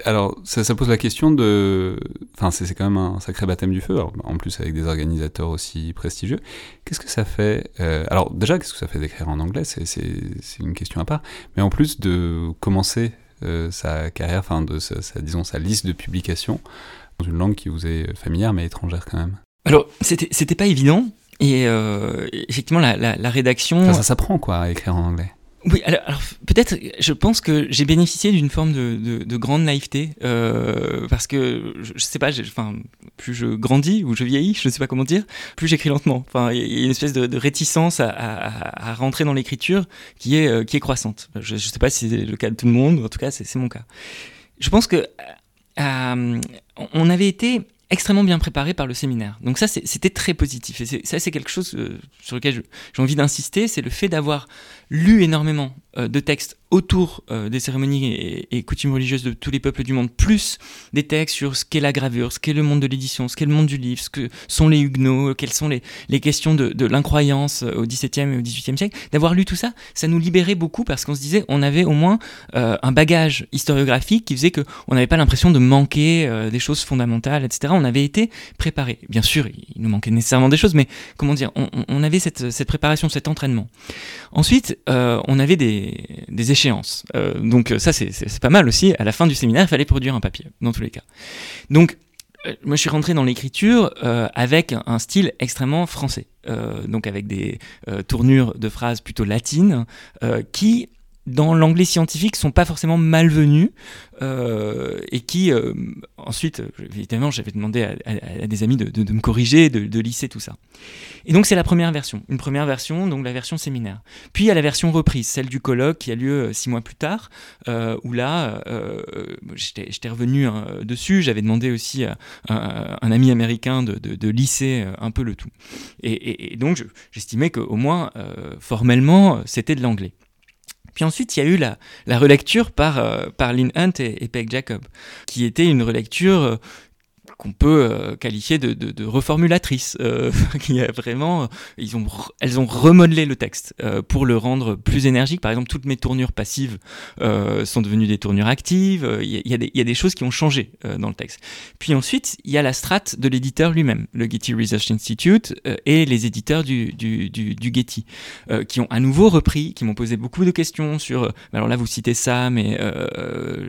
Alors, 0.04 0.38
ça, 0.44 0.74
pose 0.74 0.88
la 0.88 0.96
question 0.96 1.30
de. 1.30 1.98
Enfin, 2.34 2.50
c'est 2.50 2.74
quand 2.74 2.84
même 2.84 2.96
un 2.96 3.20
sacré 3.20 3.44
baptême 3.44 3.72
du 3.72 3.80
feu, 3.80 4.00
en 4.00 4.36
plus 4.38 4.58
avec 4.60 4.72
des 4.72 4.86
organisateurs 4.86 5.50
aussi 5.50 5.92
prestigieux. 5.92 6.40
Qu'est-ce 6.84 7.00
que 7.00 7.10
ça 7.10 7.24
fait 7.24 7.70
euh, 7.78 8.06
Alors, 8.10 8.32
déjà, 8.32 8.58
qu'est-ce 8.58 8.72
que 8.72 8.78
ça 8.78 8.86
fait 8.86 8.98
d'écrire 8.98 9.28
en 9.28 9.38
anglais? 9.38 9.64
C'est 9.64 10.58
une 10.60 10.72
question 10.72 11.00
à 11.00 11.04
part. 11.04 11.22
Mais 11.56 11.62
en 11.62 11.68
plus 11.68 12.00
de 12.00 12.50
commencer 12.60 13.12
euh, 13.42 13.70
sa 13.70 14.10
carrière, 14.10 14.40
enfin, 14.40 14.62
de 14.62 14.78
sa, 14.78 15.20
disons, 15.20 15.44
sa 15.44 15.58
liste 15.58 15.86
de 15.86 15.92
publications 15.92 16.60
dans 17.18 17.26
une 17.26 17.36
langue 17.36 17.54
qui 17.54 17.68
vous 17.68 17.86
est 17.86 18.16
familière 18.16 18.54
mais 18.54 18.64
étrangère 18.64 19.04
quand 19.04 19.18
même. 19.18 19.36
Alors, 19.66 19.86
c'était 20.00 20.54
pas 20.54 20.66
évident. 20.66 21.04
Et 21.38 21.66
euh, 21.66 22.28
effectivement, 22.32 22.80
la, 22.80 22.96
la 22.96 23.30
rédaction. 23.30 23.82
Enfin, 23.82 23.92
ça 23.92 24.02
s'apprend, 24.02 24.38
quoi, 24.38 24.56
à 24.58 24.70
écrire 24.70 24.96
en 24.96 25.04
anglais. 25.04 25.32
Oui, 25.66 25.82
alors, 25.84 26.20
peut-être, 26.46 26.76
je 26.98 27.12
pense 27.12 27.42
que 27.42 27.66
j'ai 27.68 27.84
bénéficié 27.84 28.32
d'une 28.32 28.48
forme 28.48 28.72
de, 28.72 28.96
de, 28.96 29.24
de, 29.24 29.36
grande 29.36 29.62
naïveté 29.62 30.10
euh, 30.24 31.06
parce 31.08 31.26
que 31.26 31.74
je, 31.82 31.92
je 31.94 32.02
sais 32.02 32.18
pas, 32.18 32.30
enfin, 32.40 32.76
plus 33.18 33.34
je 33.34 33.46
grandis 33.46 34.02
ou 34.02 34.14
je 34.14 34.24
vieillis, 34.24 34.54
je 34.54 34.66
ne 34.66 34.72
sais 34.72 34.78
pas 34.78 34.86
comment 34.86 35.04
dire, 35.04 35.24
plus 35.56 35.68
j'écris 35.68 35.90
lentement. 35.90 36.24
Enfin, 36.26 36.50
il 36.50 36.66
y 36.66 36.80
a 36.80 36.84
une 36.84 36.90
espèce 36.90 37.12
de, 37.12 37.36
réticence 37.36 38.00
à, 38.00 38.94
rentrer 38.94 39.24
dans 39.24 39.34
l'écriture 39.34 39.84
qui 40.18 40.36
est 40.36 40.48
euh, 40.48 40.64
qui 40.64 40.78
est 40.78 40.80
croissante. 40.80 41.28
Je 41.38 41.54
ne 41.54 41.58
sais 41.58 41.78
pas 41.78 41.90
si 41.90 42.08
c'est 42.08 42.24
le 42.24 42.36
cas 42.38 42.48
de 42.48 42.56
tout 42.56 42.66
le 42.66 42.72
monde, 42.72 43.04
en 43.04 43.08
tout 43.08 43.18
cas, 43.18 43.30
c'est 43.30 43.54
mon 43.56 43.68
cas. 43.68 43.84
Je 44.60 44.70
pense 44.70 44.86
que 44.86 45.06
euh, 45.78 46.40
on 46.94 47.10
avait 47.10 47.28
été 47.28 47.60
extrêmement 47.90 48.24
bien 48.24 48.38
préparé 48.38 48.72
par 48.72 48.86
le 48.86 48.94
séminaire. 48.94 49.38
Donc 49.42 49.58
ça, 49.58 49.66
c'était 49.66 50.10
très 50.10 50.32
positif. 50.32 50.80
Et 50.80 51.04
ça, 51.04 51.18
c'est 51.18 51.30
quelque 51.30 51.50
chose 51.50 51.76
sur 52.22 52.36
lequel 52.36 52.62
j'ai 52.94 53.02
envie 53.02 53.16
d'insister, 53.16 53.68
c'est 53.68 53.82
le 53.82 53.90
fait 53.90 54.08
d'avoir 54.08 54.46
lu 54.90 55.22
énormément 55.22 55.72
euh, 55.98 56.06
de 56.06 56.20
textes 56.20 56.56
autour 56.70 57.24
euh, 57.32 57.48
des 57.48 57.58
cérémonies 57.58 58.46
et, 58.52 58.62
coutumes 58.62 58.92
religieuses 58.92 59.24
de 59.24 59.32
tous 59.32 59.50
les 59.50 59.58
peuples 59.58 59.82
du 59.82 59.92
monde, 59.92 60.08
plus 60.08 60.58
des 60.92 61.02
textes 61.02 61.34
sur 61.34 61.56
ce 61.56 61.64
qu'est 61.64 61.80
la 61.80 61.92
gravure, 61.92 62.32
ce 62.32 62.38
qu'est 62.38 62.52
le 62.52 62.62
monde 62.62 62.78
de 62.78 62.86
l'édition, 62.86 63.26
ce 63.26 63.34
qu'est 63.34 63.44
le 63.44 63.52
monde 63.52 63.66
du 63.66 63.76
livre, 63.76 64.00
ce 64.00 64.08
que 64.08 64.28
sont 64.46 64.68
les 64.68 64.78
huguenots, 64.78 65.34
quelles 65.34 65.52
sont 65.52 65.68
les, 65.68 65.80
questions 66.20 66.54
de, 66.54 66.86
l'incroyance 66.86 67.64
au 67.64 67.86
XVIIe 67.86 68.34
et 68.34 68.36
au 68.36 68.40
XVIIIe 68.40 68.78
siècle. 68.78 68.96
D'avoir 69.10 69.34
lu 69.34 69.44
tout 69.44 69.56
ça, 69.56 69.72
ça 69.94 70.06
nous 70.06 70.20
libérait 70.20 70.54
beaucoup 70.54 70.84
parce 70.84 71.04
qu'on 71.04 71.16
se 71.16 71.20
disait 71.20 71.44
on 71.48 71.60
avait 71.60 71.82
au 71.82 71.92
moins 71.92 72.20
un 72.52 72.92
bagage 72.92 73.48
historiographique 73.50 74.24
qui 74.24 74.36
faisait 74.36 74.52
qu'on 74.52 74.94
n'avait 74.94 75.08
pas 75.08 75.16
l'impression 75.16 75.50
de 75.50 75.58
manquer 75.58 76.48
des 76.52 76.58
choses 76.60 76.82
fondamentales, 76.82 77.44
etc. 77.44 77.72
On 77.76 77.84
avait 77.84 78.04
été 78.04 78.30
préparé. 78.58 78.98
Bien 79.08 79.22
sûr, 79.22 79.48
il 79.48 79.82
nous 79.82 79.88
manquait 79.88 80.12
nécessairement 80.12 80.48
des 80.48 80.56
choses, 80.56 80.74
mais 80.74 80.86
comment 81.16 81.34
dire, 81.34 81.50
on, 81.56 82.02
avait 82.04 82.20
cette 82.20 82.64
préparation, 82.64 83.08
cet 83.08 83.26
entraînement. 83.26 83.66
Ensuite, 84.30 84.78
euh, 84.88 85.20
on 85.28 85.38
avait 85.38 85.56
des, 85.56 86.50
échéances. 86.50 87.04
Euh, 87.14 87.34
donc 87.38 87.74
ça, 87.78 87.92
c'est 87.92 88.40
pas 88.40 88.50
mal 88.50 88.68
aussi. 88.68 88.94
À 88.98 89.04
la 89.04 89.12
fin 89.12 89.26
du 89.26 89.34
séminaire, 89.34 89.62
il 89.62 89.68
fallait 89.68 89.84
produire 89.84 90.14
un 90.14 90.20
papier, 90.20 90.46
dans 90.60 90.72
tous 90.72 90.82
les 90.82 90.90
cas. 90.90 91.02
Donc, 91.70 91.96
euh, 92.46 92.54
moi, 92.64 92.76
je 92.76 92.80
suis 92.80 92.90
rentré 92.90 93.14
dans 93.14 93.24
l'écriture 93.24 93.92
avec 94.34 94.74
un 94.86 94.98
style 94.98 95.32
extrêmement 95.38 95.86
français, 95.86 96.26
donc 96.88 97.06
avec 97.06 97.26
des 97.26 97.58
tournures 98.08 98.56
de 98.56 98.68
phrases 98.68 99.00
plutôt 99.00 99.24
latines, 99.24 99.84
qui 100.52 100.88
dans 101.30 101.54
l'anglais 101.54 101.84
scientifique 101.84 102.36
sont 102.36 102.50
pas 102.50 102.64
forcément 102.64 102.98
malvenus 102.98 103.70
euh, 104.22 105.00
et 105.12 105.20
qui 105.20 105.52
euh, 105.52 105.72
ensuite 106.18 106.62
évidemment 106.78 107.30
j'avais 107.30 107.52
demandé 107.52 107.88
à, 108.04 108.46
des 108.46 108.62
amis 108.62 108.76
de, 108.76 109.12
me 109.12 109.20
corriger 109.20 109.70
de, 109.70 109.86
de, 109.86 110.00
lisser 110.00 110.28
tout 110.28 110.40
ça. 110.40 110.56
Et 111.24 111.32
donc 111.32 111.46
c'est 111.46 111.54
la 111.54 111.64
première 111.64 111.90
version. 111.92 112.22
Une 112.28 112.36
première 112.36 112.66
version 112.66 113.06
donc 113.06 113.24
la 113.24 113.32
version 113.32 113.56
séminaire. 113.56 114.02
Puis 114.32 114.44
il 114.44 114.46
y 114.48 114.50
a 114.50 114.54
la 114.54 114.60
version 114.60 114.92
reprise 114.92 115.26
celle 115.26 115.46
du 115.46 115.60
colloque 115.60 115.98
qui 115.98 116.12
a 116.12 116.16
lieu 116.16 116.48
euh, 116.48 116.52
six 116.52 116.68
mois 116.68 116.80
plus 116.80 116.96
tard 116.96 117.30
où 118.04 118.12
là 118.12 118.62
j'étais 119.54 120.08
revenu 120.08 120.46
hein, 120.46 120.66
dessus. 120.82 121.22
J'avais 121.22 121.42
demandé 121.42 121.70
aussi 121.70 122.04
à, 122.04 122.18
un 122.48 123.12
ami 123.12 123.30
américain 123.30 123.82
de, 123.82 124.28
lisser 124.28 124.84
un 124.98 125.10
peu 125.10 125.22
le 125.22 125.34
tout. 125.34 125.50
Et 126.02 126.56
donc 126.56 126.84
j'estimais 127.12 127.50
qu'au 127.50 127.76
moins 127.76 128.10
formellement 128.58 129.40
c'était 129.46 129.74
de 129.74 129.82
l'anglais 129.82 130.12
puis 131.00 131.06
ensuite, 131.06 131.34
il 131.34 131.40
y 131.40 131.42
a 131.42 131.46
eu 131.46 131.56
la, 131.56 132.18
relecture 132.18 132.72
par, 132.72 132.98
euh, 132.98 133.30
par 133.34 133.54
Lynn 133.54 133.72
Hunt 133.74 133.92
et, 134.00 134.22
et, 134.22 134.28
Peg 134.28 134.50
Jacob, 134.50 134.82
qui 135.26 135.46
était 135.46 135.64
une 135.64 135.82
relecture 135.82 136.42
euh, 136.42 136.56
qu'on 137.40 137.52
peut 137.52 138.16
qualifier 138.20 138.58
de, 138.58 138.74
de, 138.74 139.04
reformulatrices, 139.04 139.96
qui 140.60 140.80
a 140.80 140.92
vraiment, 140.92 141.48
ils 141.78 141.96
ont, 141.96 142.06
elles 142.40 142.60
ont 142.60 142.66
remodelé 142.66 143.24
le 143.24 143.34
texte 143.34 143.74
pour 144.08 144.26
le 144.26 144.36
rendre 144.36 144.74
plus 144.74 145.06
énergique. 145.06 145.40
Par 145.40 145.50
exemple, 145.50 145.68
toutes 145.68 145.86
mes 145.86 145.96
tournures 145.96 146.32
passives 146.32 146.78
sont 147.18 147.80
devenues 147.80 148.06
des 148.06 148.18
tournures 148.18 148.46
actives. 148.46 149.18
Il 149.22 149.28
y, 149.28 149.36
y, 149.36 149.70
y, 149.74 149.80
a 149.80 149.84
des 149.84 149.94
choses 149.94 150.14
qui 150.14 150.24
ont 150.24 150.30
changé 150.30 150.72
dans 150.98 151.08
le 151.08 151.14
texte. 151.14 151.40
Puis 151.78 151.94
ensuite, 151.94 152.36
il 152.44 152.52
y 152.52 152.58
a 152.58 152.62
la 152.62 152.74
strate 152.74 153.18
de 153.18 153.28
l'éditeur 153.28 153.72
lui-même, 153.72 154.06
le 154.12 154.28
Getty 154.28 154.52
Research 154.52 154.90
Institute 154.90 155.54
et 155.86 156.04
les 156.04 156.26
éditeurs 156.26 156.62
du, 156.62 156.92
du, 156.92 157.30
du, 157.30 157.54
du 157.54 157.72
Getty, 157.72 158.04
qui 158.68 158.80
ont 158.80 158.88
à 158.90 159.00
nouveau 159.00 159.30
repris, 159.30 159.72
qui 159.72 159.84
m'ont 159.86 159.94
posé 159.94 160.18
beaucoup 160.18 160.44
de 160.44 160.50
questions 160.50 160.98
sur. 160.98 161.32
Alors 161.54 161.68
là, 161.68 161.76
vous 161.76 161.86
citez 161.86 162.14
ça, 162.14 162.50
mais 162.50 162.78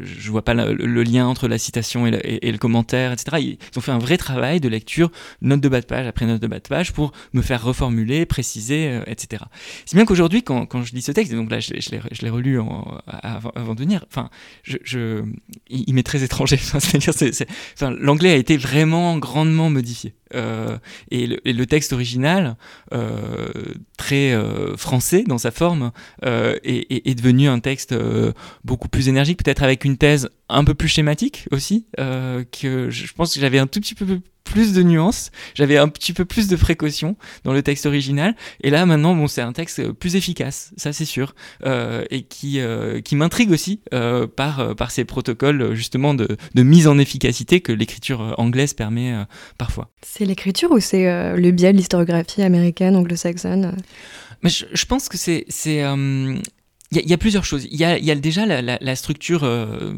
je 0.04 0.32
vois 0.32 0.44
pas 0.44 0.54
le, 0.54 1.04
lien 1.04 1.28
entre 1.28 1.48
la 1.48 1.58
citation 1.58 2.06
et 2.06 2.12
le, 2.12 2.46
et, 2.46 2.52
le, 2.52 2.58
commentaire, 2.58 3.12
etc. 3.12 3.58
Ils 3.74 3.78
ont 3.78 3.82
fait 3.82 3.92
un 3.92 4.00
vrai 4.00 4.18
travail 4.18 4.60
de 4.60 4.70
lecture, 4.70 5.12
note 5.42 5.62
de 5.62 5.70
bas 5.70 5.82
de 5.82 5.86
page 5.86 6.08
après 6.08 6.26
note 6.26 6.42
de 6.42 6.48
bas 6.48 6.60
de 6.60 6.68
page, 6.68 6.94
pour 6.94 7.12
me 7.34 7.42
faire 7.42 7.64
reformuler, 7.64 8.26
préciser, 8.26 8.88
euh, 8.88 9.04
etc. 9.08 9.44
C'est 9.86 9.96
bien 9.96 10.06
qu'aujourd'hui, 10.06 10.44
quand, 10.44 10.68
je 10.84 10.94
lis 10.94 11.02
ce 11.02 11.12
texte, 11.12 11.34
et 11.34 11.36
donc 11.36 11.52
là, 11.52 11.60
je, 11.60 11.74
je 11.80 12.22
l'ai 12.22 12.30
relu 12.30 12.60
avant, 13.08 13.74
de 13.74 13.80
venir, 13.80 14.06
enfin, 14.10 14.30
je, 14.64 14.78
je, 14.84 15.24
il, 15.70 15.94
m'est 15.94 16.04
très 16.04 16.24
étranger. 16.24 16.60
L'anglais 17.82 18.32
a 18.32 18.36
été 18.36 18.58
vraiment 18.58 19.18
grandement 19.18 19.70
modifié. 19.70 20.14
Euh, 20.34 20.78
et, 21.10 21.28
le, 21.28 21.66
texte 21.66 21.94
original, 21.94 22.56
euh, 22.94 23.52
très 23.98 24.36
français 24.78 25.24
dans 25.26 25.38
sa 25.38 25.52
forme, 25.52 25.92
est, 26.24 27.16
devenu 27.16 27.48
un 27.48 27.60
texte 27.60 27.96
beaucoup 28.64 28.88
plus 28.88 29.10
énergique, 29.10 29.44
peut-être 29.44 29.64
avec 29.64 29.86
une 29.86 29.98
thèse 29.98 30.30
un 30.50 30.64
peu 30.64 30.74
plus 30.74 30.90
schématique 30.90 31.48
aussi, 31.52 31.86
que 31.98 32.90
je 32.90 33.14
pense 33.14 33.34
que 33.34 33.40
j'avais 33.52 33.60
un 33.60 33.68
tout 33.68 33.82
petit 33.82 33.96
peu 33.96 34.06
plus 34.46 34.72
de 34.72 34.82
nuances, 34.82 35.30
j'avais 35.56 35.78
un 35.78 35.90
petit 35.90 36.14
peu 36.14 36.24
plus 36.24 36.48
de 36.48 36.56
précautions 36.56 37.18
dans 37.44 37.52
le 37.52 37.62
texte 37.62 37.86
original, 37.86 38.34
et 38.64 38.70
là 38.70 38.86
maintenant 38.86 39.14
bon 39.14 39.28
c'est 39.28 39.42
un 39.42 39.52
texte 39.52 39.92
plus 39.92 40.16
efficace, 40.16 40.72
ça 40.78 40.94
c'est 40.94 41.06
sûr, 41.06 41.36
euh, 41.66 42.06
et 42.10 42.24
qui, 42.24 42.62
euh, 42.62 43.02
qui 43.02 43.18
m'intrigue 43.18 43.52
aussi 43.52 43.82
euh, 43.94 44.28
par, 44.28 44.74
par 44.76 44.92
ces 44.92 45.04
protocoles 45.04 45.74
justement 45.74 46.14
de, 46.14 46.38
de 46.54 46.64
mise 46.64 46.88
en 46.88 46.98
efficacité 46.98 47.60
que 47.60 47.74
l'écriture 47.74 48.36
anglaise 48.38 48.74
permet 48.74 49.14
parfois. 49.58 49.90
C'est 50.02 50.26
l'écriture 50.26 50.72
ou 50.72 50.80
c'est 50.80 51.36
le 51.36 51.52
biais 51.52 51.74
de 51.74 51.78
l'historiographie 51.78 52.42
américaine, 52.42 52.96
anglo-saxonne? 52.96 53.76
Mais 54.44 54.50
je, 54.50 54.66
je, 54.72 54.86
pense 54.86 55.08
que 55.10 55.18
c'est 55.18 55.46
il 56.92 57.10
y, 57.10 57.14
a 57.14 57.18
plusieurs 57.18 57.46
choses. 57.46 57.68
Il 57.72 57.80
y 57.80 57.86
a, 57.86 58.16
déjà 58.16 58.46
la, 58.46 58.96
structure 58.96 59.44
euh, 59.44 59.94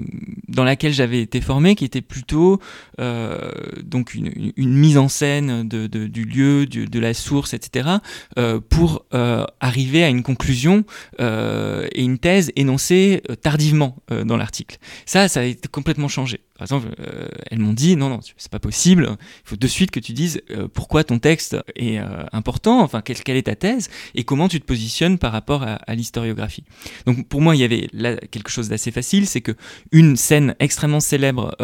dans 0.48 0.64
laquelle 0.64 0.94
j'avais 0.94 1.22
été 1.22 1.42
formé, 1.42 1.76
qui 1.76 1.86
était 1.86 2.02
plutôt 2.02 2.60
euh, 3.00 3.52
donc 3.84 4.14
une, 4.14 4.54
mise 4.58 4.98
en 4.98 5.08
scène 5.08 5.68
du 5.68 6.26
lieu, 6.26 6.66
de 6.66 7.00
la 7.00 7.14
source, 7.14 7.54
etc., 7.54 7.90
euh, 8.38 8.60
pour 8.60 9.06
euh, 9.14 9.46
arriver 9.60 10.04
à 10.04 10.10
une 10.10 10.24
conclusion 10.24 10.86
et 11.20 12.04
une 12.04 12.20
thèse 12.20 12.52
énoncée 12.56 13.22
tardivement 13.42 13.98
dans 14.26 14.38
l'article. 14.38 14.78
Ça, 15.06 15.28
ça 15.28 15.42
a 15.42 15.44
été 15.44 15.68
complètement 15.68 16.08
changé. 16.08 16.42
Par 16.58 16.66
exemple, 16.66 16.94
euh, 17.00 17.28
elles 17.50 17.58
m'ont 17.58 17.74
dit 17.74 17.96
non, 17.96 18.10
non, 18.10 18.20
c'est 18.38 18.52
pas 18.52 18.60
possible. 18.60 19.10
Il 19.10 19.50
faut 19.50 19.56
de 19.56 19.68
suite 19.68 19.90
que 19.90 20.00
tu 20.00 20.14
dises 20.14 20.40
euh, 20.52 20.68
pourquoi 20.72 21.04
ton 21.04 21.18
texte 21.18 21.58
est 21.76 21.98
euh, 21.98 22.26
important, 22.32 22.82
enfin, 22.82 23.02
quelle, 23.02 23.38
est 23.38 23.44
ta 23.44 23.56
thèse 23.56 23.90
et 24.14 24.24
comment 24.24 24.48
tu 24.48 24.60
te 24.60 24.66
positionnes 24.66 25.18
par 25.18 25.32
rapport 25.32 25.64
à, 25.64 25.96
l'historiographie. 25.96 26.64
Donc, 27.08 27.28
pour 27.28 27.42
moi, 27.42 27.56
il 27.56 27.60
y 27.60 27.64
avait 27.64 27.88
là 27.92 28.18
quelque 28.18 28.50
chose 28.50 28.70
d'assez 28.70 28.92
facile, 28.92 29.26
c'est 29.28 29.42
que 29.42 29.54
une 29.92 30.16
scène 30.16 30.56
extrêmement 30.60 31.00
célèbre 31.00 31.56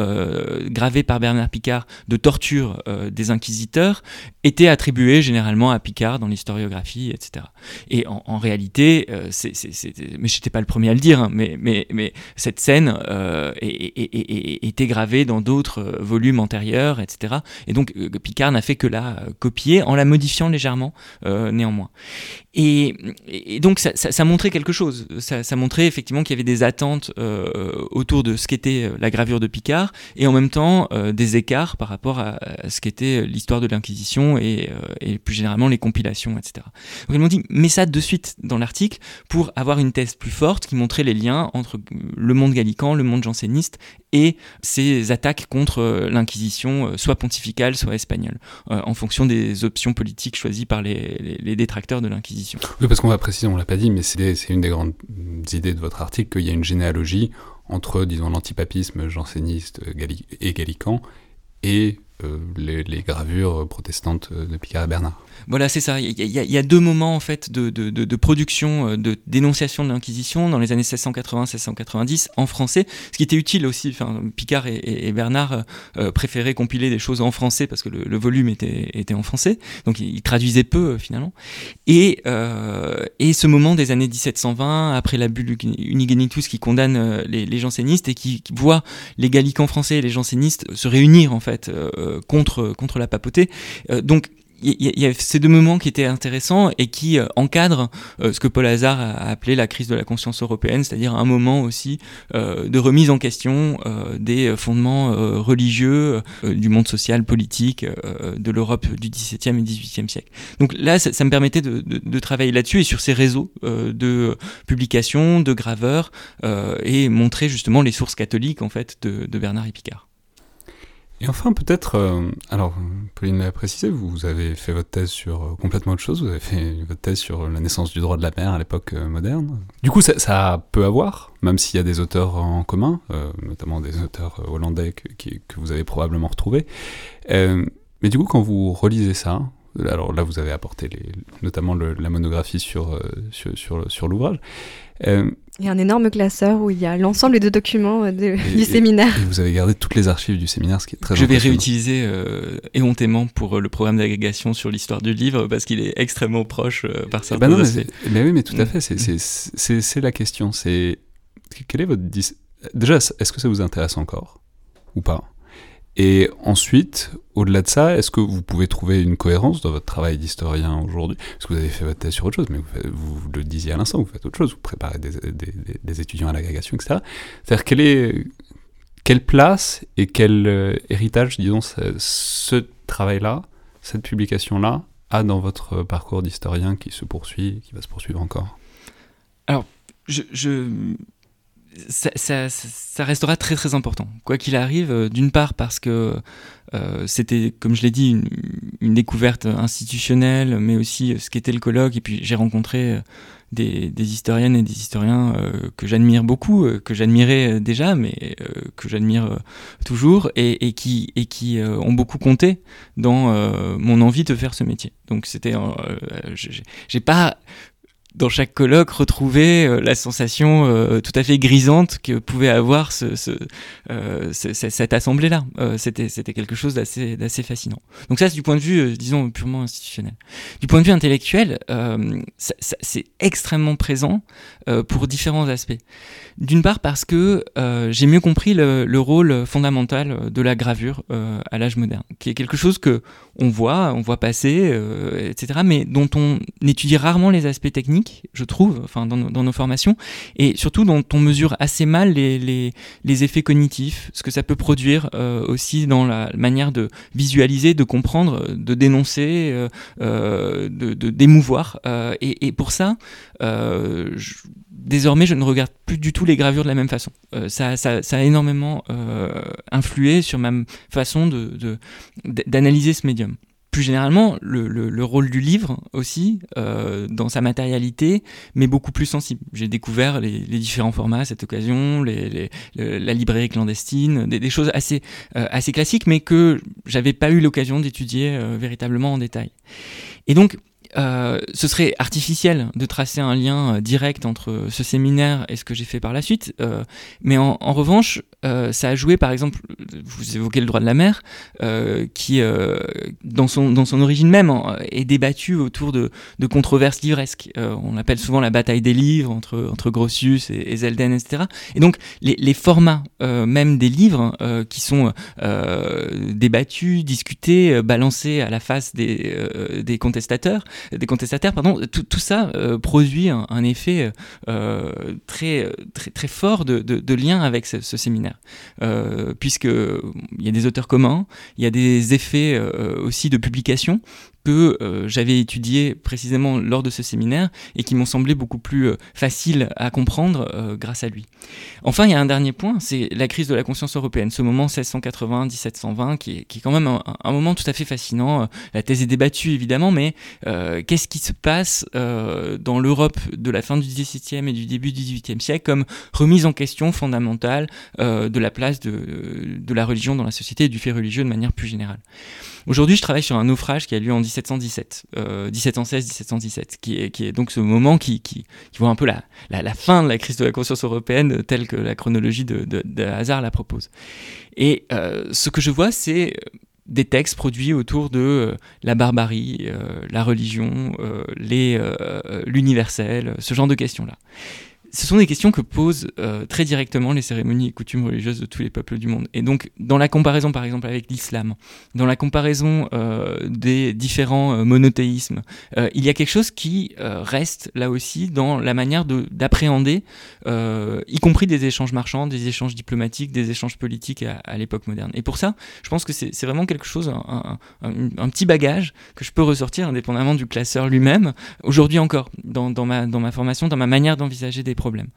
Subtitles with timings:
[0.72, 4.04] gravée par Bernard Picard de torture des inquisiteurs
[4.44, 7.46] était attribuée généralement à Picard dans l'historiographie, etc.
[7.90, 9.54] Et en, réalité, c'est,
[10.20, 12.98] mais j'étais pas le premier à le dire, hein, mais, mais, mais cette scène
[14.88, 17.38] gravé dans d'autres euh, volumes antérieurs, etc.
[17.68, 20.94] Et donc euh, Picard n'a fait que la euh, copier en la modifiant légèrement
[21.26, 21.90] néanmoins.
[22.54, 22.96] Et,
[23.62, 25.08] donc ça, montrait quelque chose.
[25.20, 27.12] Ça, ça montrait effectivement qu'il y avait des attentes
[27.92, 31.88] autour de ce qu'était la gravure de Picard et en même temps des écarts par
[31.88, 34.70] rapport à, ce qu'était l'histoire de l'Inquisition et,
[35.02, 36.66] et, plus généralement les compilations, etc.
[37.08, 40.32] Donc ils m'ont dit mets ça de suite dans l'article pour avoir une thèse plus
[40.32, 41.80] forte qui montrait les liens entre
[42.16, 43.80] le monde gallican, le monde janséniste
[44.12, 44.38] et
[44.70, 49.94] ces attaques contre euh, l'Inquisition, euh, soit pontificale, soit espagnole, euh, en fonction des options
[49.94, 52.60] politiques choisies par les, détracteurs de l'Inquisition.
[52.80, 54.94] Oui, parce qu'on va préciser, on l'a pas dit, mais c'est une des grandes
[55.52, 57.32] idées de votre article qu'il y a une généalogie
[57.68, 59.82] entre, disons, l'antipapisme janséniste
[60.40, 61.02] et gallican
[61.64, 62.00] et
[62.58, 65.20] les, les, gravures protestantes de Picard et Bernard.
[65.48, 66.00] Voilà, c'est ça.
[66.00, 70.60] Il y, a deux moments en fait de, production, euh, de dénonciation de l'Inquisition dans
[70.60, 73.96] les années 1680-1690 en français, ce qui était utile aussi.
[74.36, 75.62] Picard et, Bernard euh,
[75.98, 80.00] euh, préféraient compiler des choses en français parce que le, volume était, en français, donc
[80.00, 81.34] ils, traduisaient peu finalement.
[81.88, 88.10] Et, euh, ce moment des années 1720, après la bulle Unigenitus qui condamne les, jansénistes
[88.10, 88.84] et qui, voit
[89.18, 91.72] les gallicans français et les jansénistes se réunir en fait
[92.28, 93.50] contre contre la papauté.
[94.04, 94.30] donc
[94.62, 97.90] il y, a ces deux moments qui étaient intéressants et qui euh, encadrent
[98.22, 101.26] euh, ce que Paul Hazard a appelé la crise de la conscience européenne, c'est-à-dire un
[101.26, 102.00] moment aussi
[102.36, 103.80] euh, de remise en question
[104.18, 107.86] des fondements religieux du monde social, politique
[108.38, 110.30] de l'Europe du XVIIe et XVIIIe siècle.
[110.60, 114.38] Donc là, ça me permettait de, de, de travailler là-dessus et sur ces réseaux de
[114.68, 116.12] publications, de graveurs
[116.84, 120.09] et montrer justement les sources catholiques en fait de, de Bernard et Picard.
[121.22, 122.74] Et enfin, peut-être, euh, alors,
[123.16, 126.40] Pauline l'a précisé, vous avez fait votre thèse sur euh, complètement autre chose, vous avez
[126.40, 129.60] fait votre thèse sur la naissance du droit de la mer à l'époque euh, moderne.
[129.84, 133.02] Du coup, ça, peut avoir, même s'il y a des auteurs en commun,
[133.42, 136.66] notamment des auteurs hollandais que, vous avez probablement retrouvés.
[137.28, 139.42] mais du coup, quand vous relisez ça,
[139.88, 140.90] alors là, vous avez apporté
[141.42, 143.00] notamment la monographie sur,
[143.32, 144.40] sur l'ouvrage.
[145.60, 148.38] Il y a un énorme classeur où il y a l'ensemble des documents euh, de,
[148.38, 149.18] et, du séminaire.
[149.20, 151.38] Et vous avez gardé toutes les archives du séminaire, ce qui est très Je vais
[151.38, 155.94] réutiliser euh, éhontément pour euh, le programme d'agrégation sur l'histoire du livre parce qu'il est
[155.98, 157.88] extrêmement proche euh, par certains ben non, aspects.
[158.06, 160.52] Mais, mais, oui, mais tout à fait, c'est la question.
[160.54, 161.00] C'est
[161.68, 162.04] quel est votre
[162.74, 164.42] déjà est-ce que ça vous intéresse encore
[164.96, 165.24] ou pas?
[166.02, 170.18] Et ensuite, au-delà de ça, est-ce que vous pouvez trouver une cohérence dans votre travail
[170.18, 171.18] d'historien aujourd'hui?
[171.18, 173.78] Parce que vous avez fait votre thèse sur autre chose, mais vous, le disiez à
[173.78, 177.02] l'instant, vous faites autre chose, vous préparez des, étudiants à l'agrégation, etc.
[177.44, 178.24] C'est-à-dire,
[179.04, 183.42] quelle place et quel héritage, disons, ce travail-là,
[183.82, 188.58] cette publication-là, a dans votre parcours d'historien qui se poursuit, qui va se poursuivre encore?
[189.48, 189.66] Alors,
[190.08, 190.70] je,
[191.90, 194.08] ça, restera très très important.
[194.24, 196.16] Quoi qu'il arrive, euh, d'une part parce que
[196.74, 198.22] euh, c'était, comme je l'ai dit,
[198.82, 201.96] une, découverte institutionnelle, mais aussi euh, ce qu'était le colloque.
[201.96, 203.00] Et puis j'ai rencontré
[203.52, 205.34] des, historiennes et des historiens
[205.76, 208.36] que j'admire beaucoup, que j'admirais déjà, mais
[208.76, 209.40] que j'admire
[209.86, 212.62] toujours, et, qui, et qui ont beaucoup compté
[212.96, 213.34] dans
[213.80, 214.94] mon envie de faire ce métier.
[215.08, 215.56] Donc c'était,
[216.88, 217.38] j'ai pas
[218.20, 222.92] dans chaque colloque retrouver euh, la sensation euh, tout à fait grisante que pouvait avoir
[223.02, 225.46] euh, cette assemblée-là.
[225.78, 227.82] c'était, c'était quelque chose d'assez, d'assez fascinant.
[228.10, 230.14] Donc ça, c'est du point de vue, disons, purement institutionnel.
[230.60, 231.60] Du point de vue intellectuel,
[232.38, 234.22] c'est extrêmement présent
[234.88, 235.78] pour différents aspects.
[236.38, 237.44] D'une part parce que
[237.90, 242.34] j'ai mieux compris le, le, rôle fondamental de la gravure à l'âge moderne, qui est
[242.34, 243.02] quelque chose que
[243.38, 244.78] on voit, on voit passer,
[245.20, 249.96] etc., mais dont on étudie rarement les aspects techniques je trouve, enfin, dans, nos formations,
[250.38, 252.74] et surtout dont on mesure assez mal les,
[253.06, 257.84] effets cognitifs, ce que ça peut produire euh, aussi dans la manière de visualiser, de
[257.84, 259.68] comprendre, de dénoncer, euh,
[260.02, 261.80] euh, de, d'émouvoir.
[262.22, 262.98] Et, pour ça,
[264.72, 267.12] désormais, je ne regarde plus du tout les gravures de la même façon.
[267.48, 268.84] Ça, a énormément
[269.72, 270.52] influé sur ma
[270.90, 271.30] façon
[272.26, 273.36] d'analyser ce médium
[273.72, 278.24] plus généralement, le, le, rôle du livre aussi, euh, dans sa matérialité,
[278.56, 279.42] mais beaucoup plus sensible.
[279.54, 282.30] J'ai découvert les, les, différents formats à cette occasion, les,
[282.76, 285.02] les, la librairie clandestine, des, des choses assez,
[285.36, 289.52] euh, assez classiques, mais que j'avais pas eu l'occasion d'étudier euh, véritablement en détail.
[290.28, 290.58] Et donc,
[290.98, 295.64] euh, ce serait artificiel de tracer un lien euh, direct entre ce séminaire et ce
[295.64, 296.84] que j'ai fait par la suite, euh,
[297.22, 299.60] mais en, en revanche, euh, ça a joué par exemple,
[300.04, 301.22] vous évoquez le droit de la mer,
[301.62, 302.42] euh, qui
[303.24, 304.52] dans, son, dans son origine même
[304.92, 307.50] est débattu autour de, de controverses livresques.
[307.58, 311.44] on appelle souvent la bataille des livres entre, entre Grotius et, et Zelden, etc.
[311.76, 314.36] Et donc les, les formats même des livres
[314.70, 315.14] qui sont
[316.34, 319.36] débattus, discutés, balancés à la face des,
[319.84, 324.12] des contestateurs, des contestataires, pardon, tout, tout ça euh, produit un, effet
[324.48, 324.92] euh,
[325.28, 328.29] très, très, très fort de, de, de lien avec ce séminaire.
[328.82, 330.02] Euh, Puisqu'il
[330.40, 331.26] y a des auteurs communs,
[331.58, 334.02] il y a des effets euh, aussi de publication
[334.44, 338.88] que euh, j'avais étudié précisément lors de ce séminaire et qui m'ont semblé beaucoup plus
[338.88, 341.26] euh, faciles à comprendre euh, grâce à lui.
[341.84, 344.42] Enfin, il y a un dernier point, c'est la crise de la conscience européenne, ce
[344.42, 348.48] moment 1680-1720 qui est, quand même un, moment tout à fait fascinant.
[348.74, 353.78] La thèse est débattue évidemment, mais qu'est-ce qui se passe dans l'Europe de la fin
[353.78, 358.52] du XVIIe et du début du XVIIIe siècle comme remise en question fondamentale de la
[358.52, 362.00] place de la religion dans la société et du fait religieux de manière plus générale?
[362.70, 367.10] Aujourd'hui, je travaille sur un naufrage qui a lieu en 1717, euh, 1716-1717, qui est,
[367.10, 368.22] qui est donc ce moment qui,
[368.78, 371.96] voit un peu la, fin de la crise de la conscience européenne telle que la
[371.96, 373.90] chronologie de, de, de la propose.
[374.56, 376.36] Et euh, ce que je vois, c'est
[376.86, 383.56] des textes produits autour de euh, la barbarie, euh, la religion, euh, euh l'universel, ce
[383.56, 384.18] genre de questions-là
[384.92, 388.46] ce sont des questions que posent euh, très directement les cérémonies et coutumes religieuses de
[388.46, 389.28] tous les peuples du monde.
[389.34, 391.56] Et donc, dans la comparaison, par exemple, avec l'islam,
[391.96, 395.42] dans la comparaison euh, des différents euh, monothéismes,
[395.94, 400.04] il y a quelque chose qui reste là aussi dans la manière d'appréhender,
[400.46, 405.12] y compris des échanges marchands, des échanges diplomatiques, des échanges politiques à, l'époque moderne.
[405.14, 407.12] Et pour ça, je pense que c'est vraiment quelque chose,
[407.82, 413.32] un, petit bagage que je peux ressortir indépendamment du classeur lui-même, aujourd'hui encore, dans ma
[413.32, 415.12] formation, dans ma manière d'envisager des problèmes.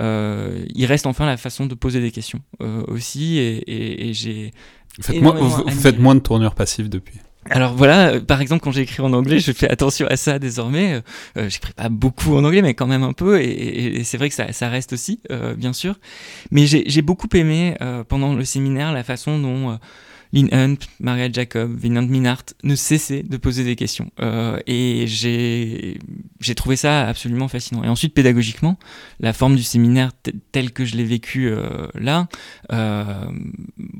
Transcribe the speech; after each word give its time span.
Euh, 0.00 0.64
il 0.74 0.84
reste 0.86 1.06
enfin 1.06 1.26
la 1.26 1.38
façon 1.38 1.64
de 1.66 1.74
poser 1.74 2.00
des 2.00 2.10
questions 2.10 2.42
euh, 2.60 2.82
aussi, 2.88 3.38
et, 3.38 3.56
et, 3.56 4.08
et 4.08 4.12
j'ai. 4.12 4.52
Faites 5.00 5.22
moins, 5.22 5.34
vous 5.34 5.70
faites 5.70 5.98
moins 5.98 6.14
de 6.14 6.20
tournures 6.20 6.54
passives 6.54 6.88
depuis. 6.88 7.18
Alors 7.50 7.74
voilà, 7.74 8.14
euh, 8.14 8.20
par 8.20 8.40
exemple, 8.40 8.62
quand 8.64 8.72
j'écris 8.72 9.02
en 9.02 9.12
anglais, 9.12 9.38
je 9.38 9.52
fais 9.52 9.68
attention 9.70 10.06
à 10.08 10.16
ça 10.16 10.38
désormais. 10.38 11.02
Euh, 11.36 11.48
j'écris 11.50 11.74
pas 11.74 11.90
beaucoup 11.90 12.34
en 12.36 12.44
anglais, 12.44 12.62
mais 12.62 12.74
quand 12.74 12.86
même 12.86 13.02
un 13.02 13.12
peu, 13.12 13.40
et, 13.40 13.44
et, 13.44 14.00
et 14.00 14.04
c'est 14.04 14.16
vrai 14.16 14.28
que 14.30 14.34
ça, 14.34 14.52
ça 14.52 14.68
reste 14.68 14.92
aussi, 14.92 15.20
euh, 15.30 15.54
bien 15.54 15.72
sûr. 15.72 15.98
Mais 16.50 16.66
j'ai 16.66 17.02
beaucoup 17.02 17.28
aimé 17.34 17.76
euh, 17.82 18.02
pendant 18.02 18.34
le 18.34 18.44
séminaire 18.44 18.92
la 18.92 19.04
façon 19.04 19.38
dont 19.38 19.78
Lynn 20.34 20.48
Hunt, 20.52 20.78
Marielle 20.98 21.32
Jacob, 21.32 21.78
Vinand 21.78 22.08
Minart 22.08 22.42
ne 22.64 22.74
cessaient 22.74 23.22
de 23.22 23.36
poser 23.36 23.62
des 23.62 23.76
questions. 23.76 24.10
Euh, 24.20 24.58
et 24.66 25.06
j'ai 25.06 26.54
trouvé 26.56 26.74
ça 26.74 27.06
absolument 27.06 27.46
fascinant. 27.46 27.84
Et 27.84 27.88
ensuite, 27.88 28.14
pédagogiquement, 28.14 28.76
la 29.20 29.32
forme 29.32 29.54
du 29.54 29.62
séminaire 29.62 30.10
telle 30.50 30.72
que 30.72 30.84
je 30.84 30.96
l'ai 30.96 31.04
vécu 31.04 31.46
euh, 31.46 31.86
là, 31.94 32.26
euh, 32.72 33.26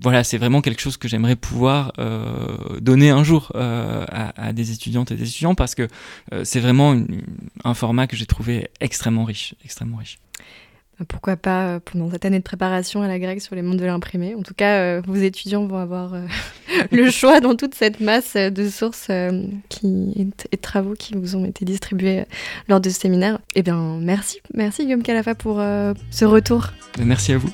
voilà, 0.03 0.25
c'est 0.25 0.38
vraiment 0.38 0.61
quelque 0.61 0.81
chose 0.83 0.97
que 0.97 1.07
j'aimerais 1.07 1.37
pouvoir 1.37 1.92
euh, 2.01 2.81
donner 2.81 3.11
un 3.11 3.23
jour 3.23 3.53
euh, 3.55 4.05
à, 4.09 4.49
à, 4.49 4.53
des 4.53 4.73
étudiantes 4.73 5.12
et 5.12 5.14
des 5.14 5.29
étudiants 5.29 5.55
parce 5.55 5.77
que 5.77 5.87
c'est 6.42 6.61
vraiment 6.61 6.94
une, 6.94 7.23
un 7.62 7.75
format 7.75 8.09
que 8.09 8.16
j'ai 8.16 8.27
trouvé 8.27 8.68
extrêmement 8.81 9.25
riche, 9.25 9.55
extrêmement 9.64 9.99
riche. 9.99 10.18
Pourquoi 11.05 11.37
pas 11.37 11.67
euh, 11.67 11.81
pendant 11.85 12.11
cette 12.11 12.25
année 12.25 12.38
de 12.38 12.45
préparation 12.45 13.03
à 13.03 13.09
la 13.09 13.19
grecque 13.19 13.40
sur 13.40 13.55
les 13.55 13.62
mondes 13.62 13.79
de 13.79 13.85
l'imprimé. 13.85 14.35
En 14.35 14.43
tout 14.43 14.55
cas, 14.55 14.79
euh, 14.79 15.03
vos 15.07 15.17
étudiants 15.17 15.67
vont 15.67 15.79
avoir 15.79 16.14
euh, 16.14 16.27
le 16.93 17.11
choix 17.12 17.40
dans 17.40 17.57
toute 17.57 17.75
cette 17.75 18.01
masse 18.01 18.35
de 18.35 18.69
sources 18.69 19.11
qui, 19.69 20.12
et 20.17 20.25
de 20.25 20.61
travaux 20.61 20.95
qui 20.95 21.14
vous 21.14 21.37
ont 21.37 21.45
été 21.45 21.64
distribués 21.64 22.25
lors 22.69 22.81
de 22.81 22.90
ce 22.90 23.01
séminaire. 23.01 23.38
Eh 23.55 23.62
bien, 23.62 23.99
merci. 24.01 24.40
Merci 24.55 24.85
Guillaume 24.85 25.03
Calafa 25.03 25.35
pour 25.35 25.57
ce 25.57 26.25
retour. 26.25 26.69
Merci 26.99 27.33
à 27.33 27.38
vous. 27.38 27.51